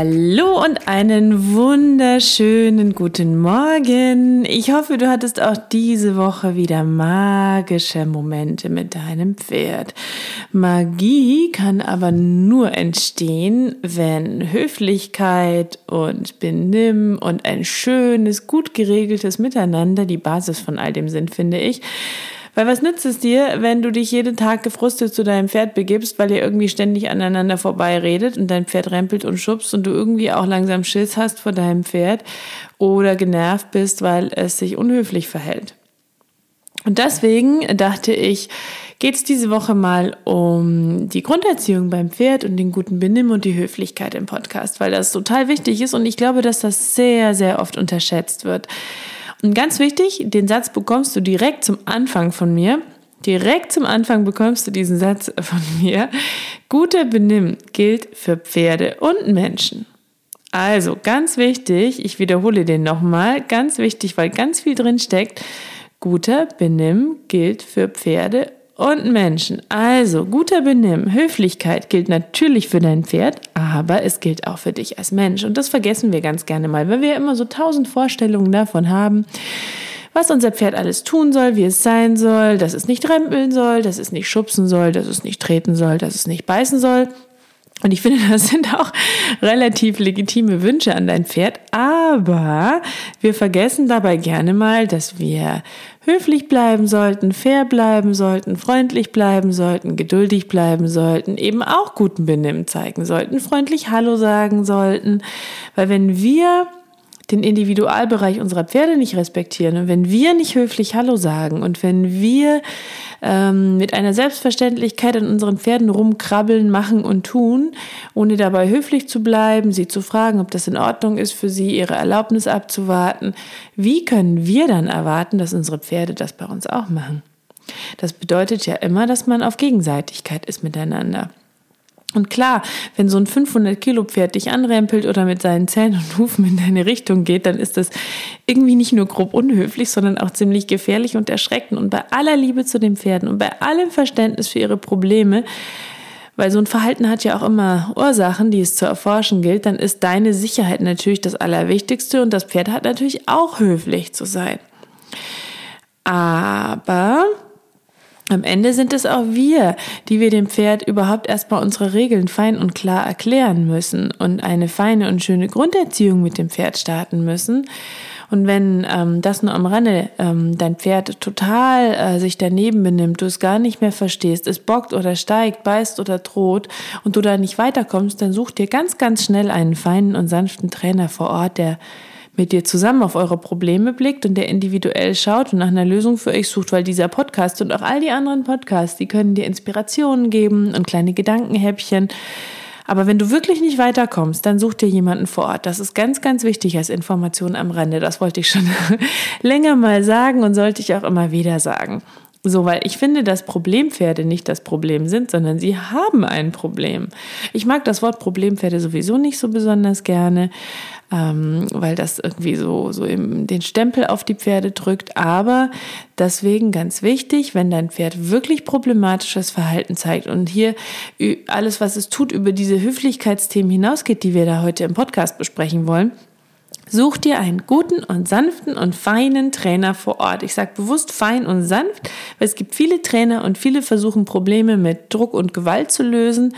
Hallo 0.00 0.64
und 0.64 0.86
einen 0.86 1.56
wunderschönen 1.56 2.94
guten 2.94 3.36
Morgen. 3.36 4.44
Ich 4.44 4.70
hoffe, 4.70 4.96
du 4.96 5.08
hattest 5.08 5.42
auch 5.42 5.56
diese 5.56 6.14
Woche 6.14 6.54
wieder 6.54 6.84
magische 6.84 8.06
Momente 8.06 8.68
mit 8.68 8.94
deinem 8.94 9.34
Pferd. 9.34 9.94
Magie 10.52 11.50
kann 11.50 11.80
aber 11.80 12.12
nur 12.12 12.76
entstehen, 12.76 13.74
wenn 13.82 14.52
Höflichkeit 14.52 15.80
und 15.88 16.38
Benimm 16.38 17.18
und 17.20 17.44
ein 17.44 17.64
schönes, 17.64 18.46
gut 18.46 18.74
geregeltes 18.74 19.40
Miteinander 19.40 20.04
die 20.04 20.16
Basis 20.16 20.60
von 20.60 20.78
all 20.78 20.92
dem 20.92 21.08
sind, 21.08 21.34
finde 21.34 21.58
ich. 21.58 21.82
Weil 22.58 22.66
was 22.66 22.82
nützt 22.82 23.06
es 23.06 23.20
dir, 23.20 23.58
wenn 23.60 23.82
du 23.82 23.92
dich 23.92 24.10
jeden 24.10 24.36
Tag 24.36 24.64
gefrustet 24.64 25.14
zu 25.14 25.22
deinem 25.22 25.48
Pferd 25.48 25.74
begibst, 25.74 26.18
weil 26.18 26.32
ihr 26.32 26.42
irgendwie 26.42 26.68
ständig 26.68 27.08
aneinander 27.08 27.56
vorbeiredet 27.56 28.36
und 28.36 28.48
dein 28.48 28.64
Pferd 28.64 28.90
rempelt 28.90 29.24
und 29.24 29.36
schubst 29.36 29.74
und 29.74 29.84
du 29.84 29.92
irgendwie 29.92 30.32
auch 30.32 30.44
langsam 30.44 30.82
Schiss 30.82 31.16
hast 31.16 31.38
vor 31.38 31.52
deinem 31.52 31.84
Pferd 31.84 32.24
oder 32.76 33.14
genervt 33.14 33.70
bist, 33.70 34.02
weil 34.02 34.32
es 34.34 34.58
sich 34.58 34.76
unhöflich 34.76 35.28
verhält. 35.28 35.76
Und 36.84 36.98
deswegen 36.98 37.60
dachte 37.76 38.12
ich, 38.12 38.48
geht 38.98 39.14
es 39.14 39.22
diese 39.22 39.50
Woche 39.50 39.76
mal 39.76 40.16
um 40.24 41.08
die 41.08 41.22
Grunderziehung 41.22 41.90
beim 41.90 42.10
Pferd 42.10 42.42
und 42.42 42.56
den 42.56 42.72
guten 42.72 42.98
Benimm 42.98 43.30
und 43.30 43.44
die 43.44 43.54
Höflichkeit 43.54 44.16
im 44.16 44.26
Podcast, 44.26 44.80
weil 44.80 44.90
das 44.90 45.12
total 45.12 45.46
wichtig 45.46 45.80
ist 45.80 45.94
und 45.94 46.04
ich 46.04 46.16
glaube, 46.16 46.42
dass 46.42 46.58
das 46.58 46.96
sehr, 46.96 47.36
sehr 47.36 47.60
oft 47.60 47.78
unterschätzt 47.78 48.44
wird. 48.44 48.66
Und 49.42 49.54
ganz 49.54 49.78
wichtig, 49.78 50.24
den 50.26 50.48
Satz 50.48 50.72
bekommst 50.72 51.14
du 51.14 51.20
direkt 51.20 51.64
zum 51.64 51.78
Anfang 51.84 52.32
von 52.32 52.54
mir. 52.54 52.82
Direkt 53.24 53.72
zum 53.72 53.84
Anfang 53.84 54.24
bekommst 54.24 54.66
du 54.66 54.70
diesen 54.70 54.98
Satz 54.98 55.32
von 55.40 55.60
mir. 55.80 56.08
Guter 56.68 57.04
Benimm 57.04 57.56
gilt 57.72 58.16
für 58.16 58.36
Pferde 58.36 58.96
und 59.00 59.32
Menschen. 59.32 59.86
Also 60.50 60.96
ganz 61.02 61.36
wichtig, 61.36 62.04
ich 62.04 62.18
wiederhole 62.18 62.64
den 62.64 62.82
nochmal, 62.82 63.42
ganz 63.42 63.78
wichtig, 63.78 64.16
weil 64.16 64.30
ganz 64.30 64.60
viel 64.60 64.74
drin 64.74 64.98
steckt. 64.98 65.44
Guter 66.00 66.46
Benimm 66.46 67.16
gilt 67.28 67.62
für 67.62 67.88
Pferde 67.88 68.52
und 68.78 69.12
Menschen. 69.12 69.60
Also 69.68 70.24
guter 70.24 70.62
Benimm, 70.62 71.12
Höflichkeit 71.12 71.90
gilt 71.90 72.08
natürlich 72.08 72.68
für 72.68 72.78
dein 72.78 73.02
Pferd, 73.02 73.40
aber 73.52 74.04
es 74.04 74.20
gilt 74.20 74.46
auch 74.46 74.58
für 74.58 74.72
dich 74.72 74.98
als 74.98 75.10
Mensch. 75.10 75.42
Und 75.42 75.58
das 75.58 75.68
vergessen 75.68 76.12
wir 76.12 76.20
ganz 76.20 76.46
gerne 76.46 76.68
mal, 76.68 76.88
weil 76.88 77.02
wir 77.02 77.16
immer 77.16 77.34
so 77.34 77.44
tausend 77.44 77.88
Vorstellungen 77.88 78.52
davon 78.52 78.88
haben, 78.88 79.26
was 80.12 80.30
unser 80.30 80.52
Pferd 80.52 80.76
alles 80.76 81.02
tun 81.02 81.32
soll, 81.32 81.56
wie 81.56 81.64
es 81.64 81.82
sein 81.82 82.16
soll, 82.16 82.56
dass 82.56 82.72
es 82.72 82.86
nicht 82.86 83.10
rempeln 83.10 83.50
soll, 83.50 83.82
dass 83.82 83.98
es 83.98 84.12
nicht 84.12 84.28
schubsen 84.28 84.68
soll, 84.68 84.92
dass 84.92 85.08
es 85.08 85.24
nicht 85.24 85.42
treten 85.42 85.74
soll, 85.74 85.98
dass 85.98 86.14
es 86.14 86.28
nicht 86.28 86.46
beißen 86.46 86.78
soll. 86.78 87.08
Und 87.82 87.92
ich 87.92 88.00
finde, 88.00 88.20
das 88.30 88.48
sind 88.48 88.74
auch 88.74 88.92
relativ 89.42 89.98
legitime 89.98 90.62
Wünsche 90.62 90.94
an 90.94 91.06
dein 91.06 91.24
Pferd. 91.24 91.60
Aber 91.70 92.82
wir 93.20 93.34
vergessen 93.34 93.88
dabei 93.88 94.16
gerne 94.16 94.54
mal, 94.54 94.86
dass 94.86 95.18
wir 95.18 95.62
höflich 96.04 96.48
bleiben 96.48 96.86
sollten, 96.86 97.32
fair 97.32 97.64
bleiben 97.66 98.14
sollten, 98.14 98.56
freundlich 98.56 99.12
bleiben 99.12 99.52
sollten, 99.52 99.96
geduldig 99.96 100.48
bleiben 100.48 100.88
sollten, 100.88 101.36
eben 101.36 101.62
auch 101.62 101.94
guten 101.94 102.24
Benimm 102.24 102.66
zeigen 102.66 103.04
sollten, 103.04 103.40
freundlich 103.40 103.90
Hallo 103.90 104.16
sagen 104.16 104.64
sollten. 104.64 105.22
Weil 105.74 105.90
wenn 105.90 106.16
wir 106.16 106.66
den 107.30 107.42
Individualbereich 107.42 108.40
unserer 108.40 108.64
Pferde 108.64 108.96
nicht 108.96 109.16
respektieren 109.16 109.76
und 109.76 109.88
wenn 109.88 110.10
wir 110.10 110.32
nicht 110.34 110.54
höflich 110.54 110.94
Hallo 110.94 111.16
sagen 111.16 111.62
und 111.62 111.82
wenn 111.82 112.20
wir 112.20 112.62
ähm, 113.20 113.76
mit 113.76 113.92
einer 113.92 114.14
Selbstverständlichkeit 114.14 115.16
an 115.16 115.26
unseren 115.28 115.58
Pferden 115.58 115.90
rumkrabbeln, 115.90 116.70
machen 116.70 117.04
und 117.04 117.26
tun, 117.26 117.72
ohne 118.14 118.36
dabei 118.36 118.68
höflich 118.68 119.08
zu 119.08 119.22
bleiben, 119.22 119.72
sie 119.72 119.88
zu 119.88 120.00
fragen, 120.00 120.40
ob 120.40 120.50
das 120.50 120.68
in 120.68 120.76
Ordnung 120.76 121.18
ist 121.18 121.32
für 121.32 121.50
sie, 121.50 121.76
ihre 121.76 121.94
Erlaubnis 121.94 122.46
abzuwarten, 122.46 123.34
wie 123.76 124.04
können 124.04 124.46
wir 124.46 124.66
dann 124.66 124.86
erwarten, 124.86 125.36
dass 125.36 125.52
unsere 125.52 125.78
Pferde 125.78 126.14
das 126.14 126.32
bei 126.32 126.46
uns 126.46 126.66
auch 126.66 126.88
machen? 126.88 127.22
Das 127.98 128.14
bedeutet 128.14 128.64
ja 128.64 128.76
immer, 128.76 129.06
dass 129.06 129.26
man 129.26 129.42
auf 129.42 129.58
Gegenseitigkeit 129.58 130.46
ist 130.46 130.62
miteinander. 130.62 131.30
Und 132.14 132.30
klar, 132.30 132.62
wenn 132.96 133.10
so 133.10 133.18
ein 133.18 133.26
500 133.26 133.78
Kilo 133.78 134.02
Pferd 134.04 134.34
dich 134.34 134.50
anrempelt 134.50 135.04
oder 135.04 135.26
mit 135.26 135.42
seinen 135.42 135.68
Zähnen 135.68 135.98
und 135.98 136.16
Hufen 136.16 136.46
in 136.46 136.56
deine 136.56 136.86
Richtung 136.86 137.24
geht, 137.24 137.44
dann 137.44 137.58
ist 137.58 137.76
das 137.76 137.90
irgendwie 138.46 138.76
nicht 138.76 138.94
nur 138.94 139.04
grob 139.04 139.34
unhöflich, 139.34 139.90
sondern 139.90 140.16
auch 140.16 140.30
ziemlich 140.30 140.66
gefährlich 140.66 141.18
und 141.18 141.28
erschreckend. 141.28 141.78
Und 141.78 141.90
bei 141.90 142.10
aller 142.10 142.36
Liebe 142.36 142.64
zu 142.64 142.80
den 142.80 142.96
Pferden 142.96 143.28
und 143.28 143.36
bei 143.36 143.60
allem 143.60 143.90
Verständnis 143.90 144.48
für 144.48 144.58
ihre 144.58 144.78
Probleme, 144.78 145.44
weil 146.36 146.50
so 146.50 146.58
ein 146.58 146.66
Verhalten 146.66 147.10
hat 147.10 147.24
ja 147.24 147.36
auch 147.36 147.42
immer 147.42 147.92
Ursachen, 147.94 148.50
die 148.50 148.62
es 148.62 148.74
zu 148.74 148.86
erforschen 148.86 149.42
gilt, 149.42 149.66
dann 149.66 149.76
ist 149.76 150.02
deine 150.02 150.32
Sicherheit 150.32 150.80
natürlich 150.80 151.20
das 151.20 151.34
Allerwichtigste 151.34 152.22
und 152.22 152.32
das 152.32 152.44
Pferd 152.44 152.68
hat 152.68 152.84
natürlich 152.84 153.28
auch 153.28 153.60
höflich 153.60 154.14
zu 154.14 154.24
sein. 154.24 154.60
Aber 156.04 157.26
am 158.30 158.44
Ende 158.44 158.74
sind 158.74 158.92
es 158.92 159.06
auch 159.06 159.24
wir, 159.30 159.76
die 160.08 160.20
wir 160.20 160.30
dem 160.30 160.46
Pferd 160.46 160.82
überhaupt 160.82 161.28
erstmal 161.28 161.62
unsere 161.62 161.94
Regeln 161.94 162.28
fein 162.28 162.58
und 162.58 162.74
klar 162.74 163.06
erklären 163.06 163.66
müssen 163.66 164.12
und 164.18 164.42
eine 164.42 164.68
feine 164.68 165.08
und 165.08 165.24
schöne 165.24 165.48
Grunderziehung 165.48 166.22
mit 166.22 166.36
dem 166.36 166.50
Pferd 166.50 166.76
starten 166.76 167.24
müssen. 167.24 167.66
Und 168.30 168.46
wenn 168.46 168.86
ähm, 168.90 169.22
das 169.22 169.42
nur 169.42 169.54
am 169.54 169.64
Rande 169.64 170.10
ähm, 170.18 170.58
dein 170.58 170.76
Pferd 170.76 171.20
total 171.20 171.94
äh, 171.94 172.20
sich 172.20 172.36
daneben 172.36 172.82
benimmt, 172.82 173.22
du 173.22 173.24
es 173.24 173.40
gar 173.40 173.58
nicht 173.58 173.80
mehr 173.80 173.92
verstehst, 173.92 174.46
es 174.46 174.58
bockt 174.58 174.92
oder 174.92 175.16
steigt, 175.16 175.62
beißt 175.64 175.98
oder 175.98 176.18
droht 176.18 176.68
und 177.04 177.16
du 177.16 177.22
da 177.22 177.38
nicht 177.38 177.56
weiterkommst, 177.56 178.20
dann 178.20 178.34
such 178.34 178.50
dir 178.50 178.66
ganz, 178.66 178.98
ganz 178.98 179.24
schnell 179.24 179.50
einen 179.50 179.74
feinen 179.74 180.14
und 180.14 180.28
sanften 180.28 180.70
Trainer 180.70 181.08
vor 181.08 181.30
Ort, 181.30 181.56
der 181.56 181.78
mit 182.38 182.52
dir 182.52 182.64
zusammen 182.64 183.02
auf 183.02 183.16
eure 183.16 183.36
Probleme 183.36 183.92
blickt 183.92 184.24
und 184.24 184.34
der 184.34 184.48
individuell 184.48 185.14
schaut 185.14 185.52
und 185.52 185.58
nach 185.58 185.66
einer 185.68 185.84
Lösung 185.84 186.16
für 186.16 186.30
euch 186.30 186.48
sucht, 186.48 186.72
weil 186.72 186.84
dieser 186.84 187.08
Podcast 187.08 187.60
und 187.60 187.72
auch 187.72 187.82
all 187.82 188.00
die 188.00 188.10
anderen 188.10 188.44
Podcasts, 188.44 188.96
die 188.96 189.08
können 189.08 189.34
dir 189.34 189.44
Inspirationen 189.44 190.30
geben 190.30 190.74
und 190.74 190.86
kleine 190.86 191.12
Gedankenhäppchen. 191.12 192.08
Aber 192.86 193.06
wenn 193.06 193.18
du 193.18 193.30
wirklich 193.30 193.60
nicht 193.60 193.76
weiterkommst, 193.76 194.46
dann 194.46 194.58
such 194.58 194.72
dir 194.72 194.88
jemanden 194.88 195.26
vor 195.26 195.44
Ort. 195.44 195.66
Das 195.66 195.78
ist 195.78 195.94
ganz, 195.94 196.22
ganz 196.22 196.42
wichtig 196.42 196.78
als 196.78 196.88
Information 196.88 197.54
am 197.54 197.70
Rande. 197.70 198.00
Das 198.00 198.20
wollte 198.20 198.40
ich 198.40 198.48
schon 198.48 198.66
länger 199.42 199.76
mal 199.76 200.02
sagen 200.02 200.42
und 200.42 200.54
sollte 200.54 200.80
ich 200.80 200.94
auch 200.94 201.02
immer 201.02 201.30
wieder 201.30 201.60
sagen. 201.60 202.02
So, 202.44 202.64
weil 202.64 202.80
ich 202.84 202.98
finde, 202.98 203.24
dass 203.24 203.44
Problempferde 203.44 204.24
nicht 204.24 204.48
das 204.48 204.62
Problem 204.62 205.08
sind, 205.08 205.30
sondern 205.30 205.58
sie 205.58 205.76
haben 205.76 206.24
ein 206.24 206.52
Problem. 206.52 207.08
Ich 207.52 207.66
mag 207.66 207.84
das 207.84 208.00
Wort 208.00 208.20
Problempferde 208.20 208.78
sowieso 208.78 209.18
nicht 209.18 209.38
so 209.38 209.48
besonders 209.48 210.04
gerne, 210.04 210.50
ähm, 211.10 211.66
weil 211.72 211.96
das 211.96 212.20
irgendwie 212.20 212.54
so, 212.54 212.92
so 212.92 213.04
im, 213.04 213.48
den 213.48 213.60
Stempel 213.60 214.06
auf 214.06 214.22
die 214.22 214.36
Pferde 214.36 214.70
drückt. 214.70 215.16
Aber 215.16 215.72
deswegen 216.16 216.70
ganz 216.70 217.02
wichtig, 217.02 217.56
wenn 217.56 217.72
dein 217.72 217.90
Pferd 217.90 218.30
wirklich 218.30 218.64
problematisches 218.64 219.50
Verhalten 219.50 219.96
zeigt 219.96 220.28
und 220.28 220.48
hier 220.48 220.76
alles, 221.48 221.80
was 221.80 221.96
es 221.96 222.08
tut, 222.08 222.30
über 222.30 222.52
diese 222.52 222.80
Höflichkeitsthemen 222.80 223.70
hinausgeht, 223.70 224.22
die 224.22 224.34
wir 224.34 224.46
da 224.46 224.62
heute 224.62 224.84
im 224.84 224.94
Podcast 224.94 225.38
besprechen 225.38 225.88
wollen, 225.88 226.12
Such 226.90 227.18
dir 227.18 227.38
einen 227.38 227.66
guten 227.66 228.02
und 228.02 228.28
sanften 228.28 228.76
und 228.76 228.94
feinen 228.94 229.52
Trainer 229.52 229.94
vor 229.94 230.20
Ort. 230.20 230.42
Ich 230.42 230.54
sage 230.54 230.72
bewusst 230.74 231.12
fein 231.12 231.46
und 231.46 231.62
sanft, 231.62 232.10
weil 232.38 232.48
es 232.48 232.54
gibt 232.54 232.74
viele 232.74 233.02
Trainer 233.02 233.44
und 233.44 233.58
viele 233.58 233.82
versuchen 233.82 234.24
Probleme 234.24 234.76
mit 234.76 235.12
Druck 235.12 235.34
und 235.34 235.52
Gewalt 235.52 235.90
zu 235.90 236.02
lösen. 236.02 236.54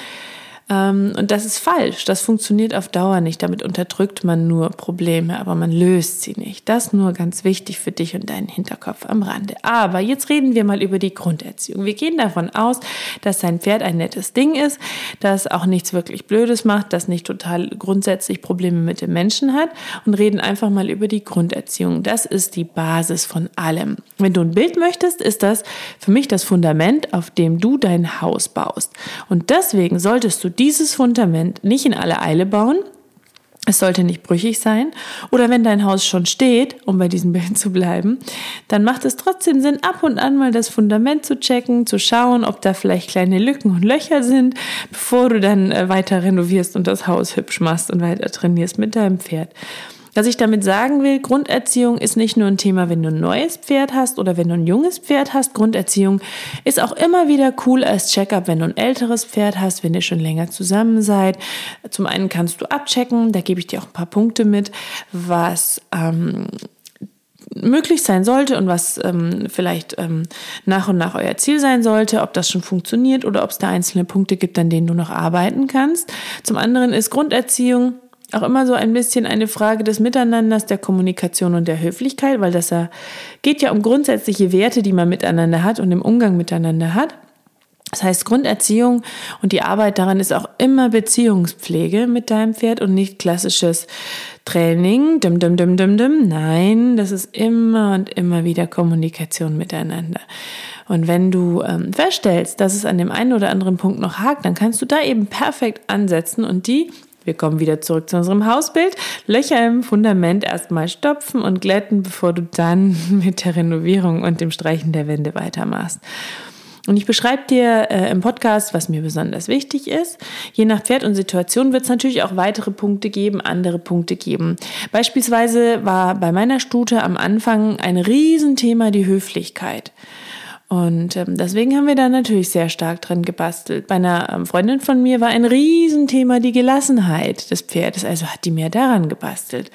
Ähm, 0.71 1.13
und 1.19 1.31
das 1.31 1.45
ist 1.45 1.59
falsch. 1.59 2.05
Das 2.05 2.23
funktioniert 2.23 2.75
auf 2.75 2.89
Dauer 2.89 3.21
nicht. 3.21 3.43
Damit 3.43 3.63
unterdrückt 3.63 4.23
man 4.25 4.47
nur 4.47 4.71
Probleme, 4.71 5.39
aber 5.41 5.55
man 5.57 5.73
löst 5.73 6.23
sie 6.23 6.35
nicht. 6.37 6.69
Das 6.69 6.93
nur 6.93 7.13
ganz 7.13 7.45
wichtig 7.45 7.81
für 7.81 7.91
dich 7.91 8.15
und 8.15 8.31
deinen 8.31 8.49
Hinterkopf 8.49 9.05
am 9.07 9.23
Rande. 9.23 9.57
Aber 9.63 9.99
jetzt 9.99 10.31
reden 10.31 10.55
wir 10.55 10.65
mal 10.65 10.81
über 10.81 10.99
die 11.01 11.13
Grunderziehung. 11.13 11.85
Wir 11.85 11.95
gehen 11.95 12.17
davon 12.17 12.51
aus, 12.51 12.79
dass 13.23 13.41
dein 13.41 13.59
Pferd 13.59 13.83
ein 13.83 13.97
nettes 13.97 14.33
Ding 14.33 14.55
ist, 14.55 14.79
das 15.19 15.49
auch 15.49 15.67
nichts 15.67 15.93
wirklich 15.93 16.27
Blödes 16.27 16.65
macht, 16.65 16.93
das 16.93 17.09
nicht 17.09 17.27
total 17.27 17.69
grundsätzlich 17.71 18.41
Probleme 18.41 18.79
mit 18.79 19.01
dem 19.01 19.13
Menschen 19.13 19.55
hat 19.55 19.71
und 20.07 20.15
reden 20.15 20.39
einfach 20.39 20.71
mal 20.71 20.89
über 20.89 21.09
die 21.09 21.25
Grunderziehung. 21.25 22.05
Das 22.05 22.25
ist 22.25 22.55
die 22.55 22.65
Basis 22.65 23.27
von 23.27 23.51
allem. 23.57 23.97
Wenn 24.19 24.33
du 24.33 24.43
ein 24.43 24.53
Bild 24.53 24.79
möchtest, 24.79 25.21
ist 25.21 25.43
das 25.43 25.65
für 25.99 26.13
mich 26.13 26.29
das 26.29 26.45
Fundament, 26.45 27.13
auf 27.13 27.31
dem 27.31 27.59
du 27.59 27.77
dein 27.77 28.21
Haus 28.21 28.49
baust. 28.49 28.93
Und 29.29 29.51
deswegen 29.51 29.99
solltest 29.99 30.45
du 30.45 30.51
dieses 30.61 30.95
Fundament 30.95 31.65
nicht 31.65 31.87
in 31.87 31.95
alle 31.95 32.21
Eile 32.21 32.45
bauen. 32.45 32.77
Es 33.67 33.79
sollte 33.79 34.05
nicht 34.05 34.23
brüchig 34.23 34.59
sein. 34.59 34.91
Oder 35.31 35.49
wenn 35.49 35.65
dein 35.65 35.85
Haus 35.85 36.05
schon 36.05 36.27
steht, 36.27 36.77
um 36.87 36.99
bei 36.99 37.09
diesem 37.09 37.33
Bild 37.33 37.57
zu 37.57 37.71
bleiben, 37.71 38.19
dann 38.69 38.85
macht 38.85 39.07
es 39.07 39.17
trotzdem 39.17 39.63
Sinn, 39.63 39.79
ab 39.83 40.03
und 40.03 40.19
an 40.19 40.37
mal 40.37 40.51
das 40.51 40.69
Fundament 40.69 41.25
zu 41.25 41.41
checken, 41.41 41.87
zu 41.87 41.99
schauen, 41.99 42.45
ob 42.45 42.61
da 42.61 42.75
vielleicht 42.75 43.09
kleine 43.09 43.39
Lücken 43.39 43.71
und 43.71 43.85
Löcher 43.85 44.23
sind, 44.23 44.55
bevor 44.91 45.31
du 45.31 45.41
dann 45.41 45.73
äh, 45.73 45.89
weiter 45.89 46.23
renovierst 46.23 46.77
und 46.77 46.87
das 46.87 47.07
Haus 47.07 47.37
hübsch 47.37 47.61
machst 47.61 47.91
und 47.91 48.03
weiter 48.03 48.31
trainierst 48.31 48.79
mit 48.79 48.97
deinem 48.97 49.19
Pferd. 49.19 49.51
Was 50.15 50.27
ich 50.27 50.37
damit 50.37 50.65
sagen 50.65 51.03
will, 51.03 51.21
Grunderziehung 51.21 51.99
ist 51.99 52.17
nicht 52.17 52.37
nur 52.37 52.49
ein 52.49 52.57
Thema, 52.57 52.89
wenn 52.89 53.03
du 53.03 53.11
ein 53.11 53.21
neues 53.21 53.57
Pferd 53.57 53.95
hast 53.95 54.19
oder 54.19 54.37
wenn 54.37 54.49
du 54.49 54.55
ein 54.55 54.67
junges 54.67 54.99
Pferd 54.99 55.35
hast. 55.35 55.55
Grunderziehung 55.55 56.21
ist 56.65 56.81
auch 56.81 56.93
immer 56.93 57.29
wieder 57.29 57.55
cool 57.67 57.85
als 57.85 58.11
Checkup, 58.11 58.49
wenn 58.49 58.59
du 58.59 58.65
ein 58.65 58.77
älteres 58.77 59.25
Pferd 59.25 59.61
hast, 59.61 59.85
wenn 59.85 59.95
ihr 59.95 60.03
schon 60.03 60.21
länger 60.21 60.51
zusammen 60.51 61.03
seid. 61.03 61.39
Zum 61.91 62.07
einen 62.07 62.29
kannst 62.29 62.61
du 62.61 62.67
abchecken, 62.67 63.33
da 63.33 63.41
gebe 63.41 63.61
ich 63.61 63.67
dir 63.67 63.81
auch 63.81 63.87
ein 63.87 63.93
paar 63.93 64.07
Punkte 64.07 64.45
mit, 64.45 64.73
was 65.13 65.81
ähm, 65.93 66.47
möglich 67.55 68.03
sein 68.03 68.25
sollte 68.25 68.57
und 68.57 68.67
was 68.67 69.01
ähm, 69.03 69.47
vielleicht 69.49 69.97
ähm, 69.99 70.25
nach 70.67 70.89
und 70.89 70.97
nach 70.97 71.15
euer 71.15 71.37
Ziel 71.37 71.59
sein 71.61 71.83
sollte, 71.83 72.23
ob 72.23 72.33
das 72.33 72.49
schon 72.49 72.63
funktioniert 72.63 73.25
oder 73.25 73.43
ob 73.43 73.51
es 73.51 73.59
da 73.59 73.69
einzelne 73.69 74.05
Punkte 74.05 74.37
gibt, 74.37 74.59
an 74.59 74.71
denen 74.71 74.87
du 74.87 74.95
noch 74.95 75.11
arbeiten 75.11 75.67
kannst. 75.67 76.13
Zum 76.43 76.57
anderen 76.57 76.93
ist 76.93 77.11
Grunderziehung 77.11 77.95
auch 78.35 78.43
immer 78.43 78.67
so 78.67 78.75
ein 78.75 78.93
bisschen 78.93 79.27
eine 79.27 79.49
Frage 79.49 79.85
des 79.85 80.01
Miteinanders, 80.01 80.67
der 80.67 80.79
Kommunikation 80.79 81.55
und 81.55 81.69
der 81.69 81.81
Höflichkeit, 81.81 82.41
weil 82.41 82.53
das 82.53 82.71
ja 82.71 82.91
geht 83.43 83.63
ja 83.63 83.73
um 83.73 83.83
grundsätzliche 83.83 84.53
Werte, 84.53 84.83
die 84.83 84.93
man 84.93 85.09
miteinander 85.09 85.63
hat 85.63 85.81
und 85.81 85.91
im 85.93 86.03
Umgang 86.03 86.37
miteinander 86.37 86.95
hat. 86.95 87.15
Das 87.91 88.05
heißt, 88.05 88.25
Grunderziehung 88.25 89.03
und 89.43 89.51
die 89.51 89.63
Arbeit 89.63 89.99
daran 89.99 90.21
ist 90.21 90.33
auch 90.33 90.49
immer 90.59 90.91
Beziehungspflege 90.91 92.07
mit 92.07 92.31
deinem 92.31 92.55
Pferd 92.55 92.81
und 92.81 92.95
nicht 92.95 93.19
klassisches 93.19 93.89
Training. 94.45 95.19
Dim, 95.19 95.41
dim, 95.41 95.57
dim, 95.57 95.77
dim, 95.77 95.97
dim. 95.97 96.29
Nein, 96.29 96.97
das 96.97 97.11
ist 97.11 97.37
immer 97.37 97.95
und 97.95 98.11
immer 98.11 98.45
wieder 98.45 98.69
Kommunikation 98.69 99.57
miteinander. 99.57 100.21
Und 100.87 101.09
wenn 101.09 101.33
du 101.33 101.63
ähm, 101.63 101.93
feststellst, 101.93 102.61
dass 102.61 102.75
es 102.75 102.85
an 102.85 102.99
dem 102.99 103.11
einen 103.11 103.33
oder 103.33 103.51
anderen 103.51 103.77
Punkt 103.77 103.99
noch 103.99 104.19
hakt, 104.19 104.45
dann 104.45 104.55
kannst 104.55 104.81
du 104.81 104.87
da 104.87 105.03
eben 105.03 105.27
perfekt 105.27 105.83
ansetzen 105.89 106.45
und 106.45 106.69
die 106.69 106.93
wir 107.25 107.35
kommen 107.35 107.61
wieder 107.61 107.81
zurück 107.81 108.09
zu 108.09 108.17
unserem 108.17 108.47
Hausbild. 108.47 108.97
Löcher 109.27 109.67
im 109.67 109.83
Fundament 109.83 110.45
erstmal 110.45 110.89
stopfen 110.89 111.43
und 111.43 111.61
glätten, 111.61 112.03
bevor 112.03 112.33
du 112.33 112.43
dann 112.43 112.97
mit 113.25 113.45
der 113.45 113.57
Renovierung 113.57 114.23
und 114.23 114.41
dem 114.41 114.51
Streichen 114.51 114.93
der 114.93 115.07
Wände 115.07 115.35
weitermachst. 115.35 116.01
Und 116.87 116.97
ich 116.97 117.07
beschreibe 117.07 117.43
dir 117.49 117.89
äh, 117.91 118.11
im 118.11 118.21
Podcast, 118.21 118.73
was 118.73 118.89
mir 118.89 119.03
besonders 119.03 119.49
wichtig 119.49 119.89
ist. 119.89 120.19
Je 120.55 120.65
nach 120.65 120.83
Pferd 120.83 121.05
und 121.05 121.15
Situation 121.15 121.73
wird 121.73 121.83
es 121.83 121.89
natürlich 121.89 122.23
auch 122.23 122.37
weitere 122.37 122.71
Punkte 122.71 123.11
geben, 123.11 123.41
andere 123.41 123.79
Punkte 123.79 124.17
geben. 124.17 124.57
Beispielsweise 124.91 125.85
war 125.85 126.15
bei 126.15 126.33
meiner 126.33 126.59
Stute 126.59 127.03
am 127.03 127.17
Anfang 127.17 127.79
ein 127.79 127.99
Riesenthema 127.99 128.91
die 128.91 129.07
Höflichkeit. 129.07 129.93
Und 130.71 131.17
ähm, 131.17 131.37
deswegen 131.37 131.77
haben 131.77 131.89
wir 131.89 131.97
da 131.97 132.09
natürlich 132.09 132.51
sehr 132.51 132.69
stark 132.69 133.01
drin 133.01 133.23
gebastelt. 133.23 133.89
Bei 133.89 133.97
einer 133.97 134.33
ähm, 134.33 134.47
Freundin 134.47 134.79
von 134.79 135.03
mir 135.03 135.21
war 135.21 135.27
ein 135.27 135.45
Riesenthema 135.45 136.39
die 136.39 136.53
Gelassenheit 136.53 137.51
des 137.51 137.63
Pferdes, 137.63 138.05
also 138.05 138.27
hat 138.27 138.45
die 138.45 138.53
mehr 138.53 138.71
daran 138.71 139.09
gebastelt. 139.09 139.73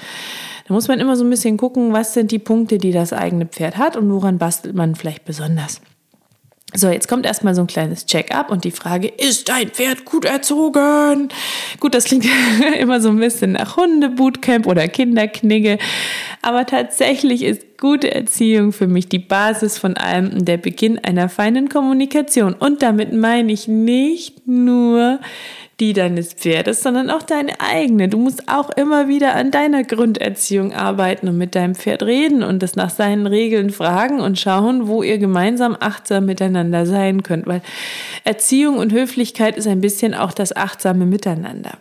Da 0.66 0.74
muss 0.74 0.88
man 0.88 1.02
immer 1.02 1.18
so 1.18 1.26
ein 1.26 1.30
bisschen 1.30 1.58
gucken, 1.58 1.92
was 1.92 2.14
sind 2.14 2.32
die 2.32 2.40
Punkte, 2.40 2.78
die 2.78 2.94
das 2.94 3.12
eigene 3.12 3.46
Pferd 3.46 3.76
hat 3.76 3.98
und 3.98 4.10
woran 4.10 4.38
bastelt 4.38 4.74
man 4.74 4.96
vielleicht 4.96 5.26
besonders. 5.26 5.82
So, 6.74 6.90
jetzt 6.90 7.08
kommt 7.08 7.28
erstmal 7.28 7.54
so 7.54 7.62
ein 7.62 7.68
kleines 7.68 8.08
Check-up 8.08 8.50
und 8.50 8.64
die 8.64 8.72
Frage, 8.72 9.08
ist 9.08 9.50
dein 9.50 9.70
Pferd 9.70 10.04
gut 10.04 10.26
erzogen? 10.26 11.30
Gut, 11.80 11.94
das 11.94 12.06
klingt 12.06 12.26
immer 12.80 13.00
so 13.00 13.10
ein 13.10 13.20
bisschen 13.20 13.52
nach 13.52 13.78
Hundebootcamp 13.78 14.66
oder 14.66 14.88
Kinderknigge, 14.88 15.78
aber 16.42 16.66
tatsächlich 16.66 17.44
ist 17.44 17.78
gute 17.78 18.14
Erziehung 18.14 18.72
für 18.72 18.88
mich 18.88 19.08
die 19.08 19.20
Basis 19.20 19.78
von 19.78 19.96
allem 19.96 20.34
und 20.34 20.48
der 20.48 20.58
Beginn 20.58 20.98
einer 20.98 21.30
feinen 21.30 21.70
Kommunikation. 21.70 22.54
Und 22.54 22.82
damit 22.82 23.14
meine 23.14 23.54
ich 23.54 23.68
nicht 23.68 24.48
nur 24.48 25.20
die 25.80 25.94
deines 25.94 26.34
Pferdes, 26.34 26.82
sondern 26.82 27.10
auch 27.10 27.24
deine 27.24 27.60
eigene. 27.60 28.08
Du 28.08 28.18
musst 28.18 28.48
auch 28.48 28.70
immer 28.70 29.08
wieder 29.08 29.36
an 29.36 29.52
deiner 29.52 29.84
Grunderziehung 29.84 30.74
arbeiten 30.74 31.28
und 31.28 31.38
mit 31.38 31.56
deinem 31.56 31.76
Pferd 31.76 32.04
reden 32.04 32.44
und 32.44 32.64
es 32.64 32.76
nach 32.76 32.90
seinen 32.90 33.28
Regeln 33.28 33.70
fragen 33.72 34.22
und 34.22 34.40
schauen, 34.40 34.88
wo 34.88 35.04
ihr 35.04 35.18
gemeinsam 35.18 35.76
achtsam 35.80 36.26
miteinander 36.26 36.86
sein 36.86 37.24
könnt, 37.24 37.46
weil 37.46 37.62
Erziehung 38.24 38.78
und 38.78 38.94
Höflichkeit 38.94 39.58
ist 39.58 39.68
ein 39.68 39.82
bisschen 39.82 40.14
auch 40.14 40.32
das 40.32 40.56
achtsame 40.56 41.06
Miteinander. 41.06 41.78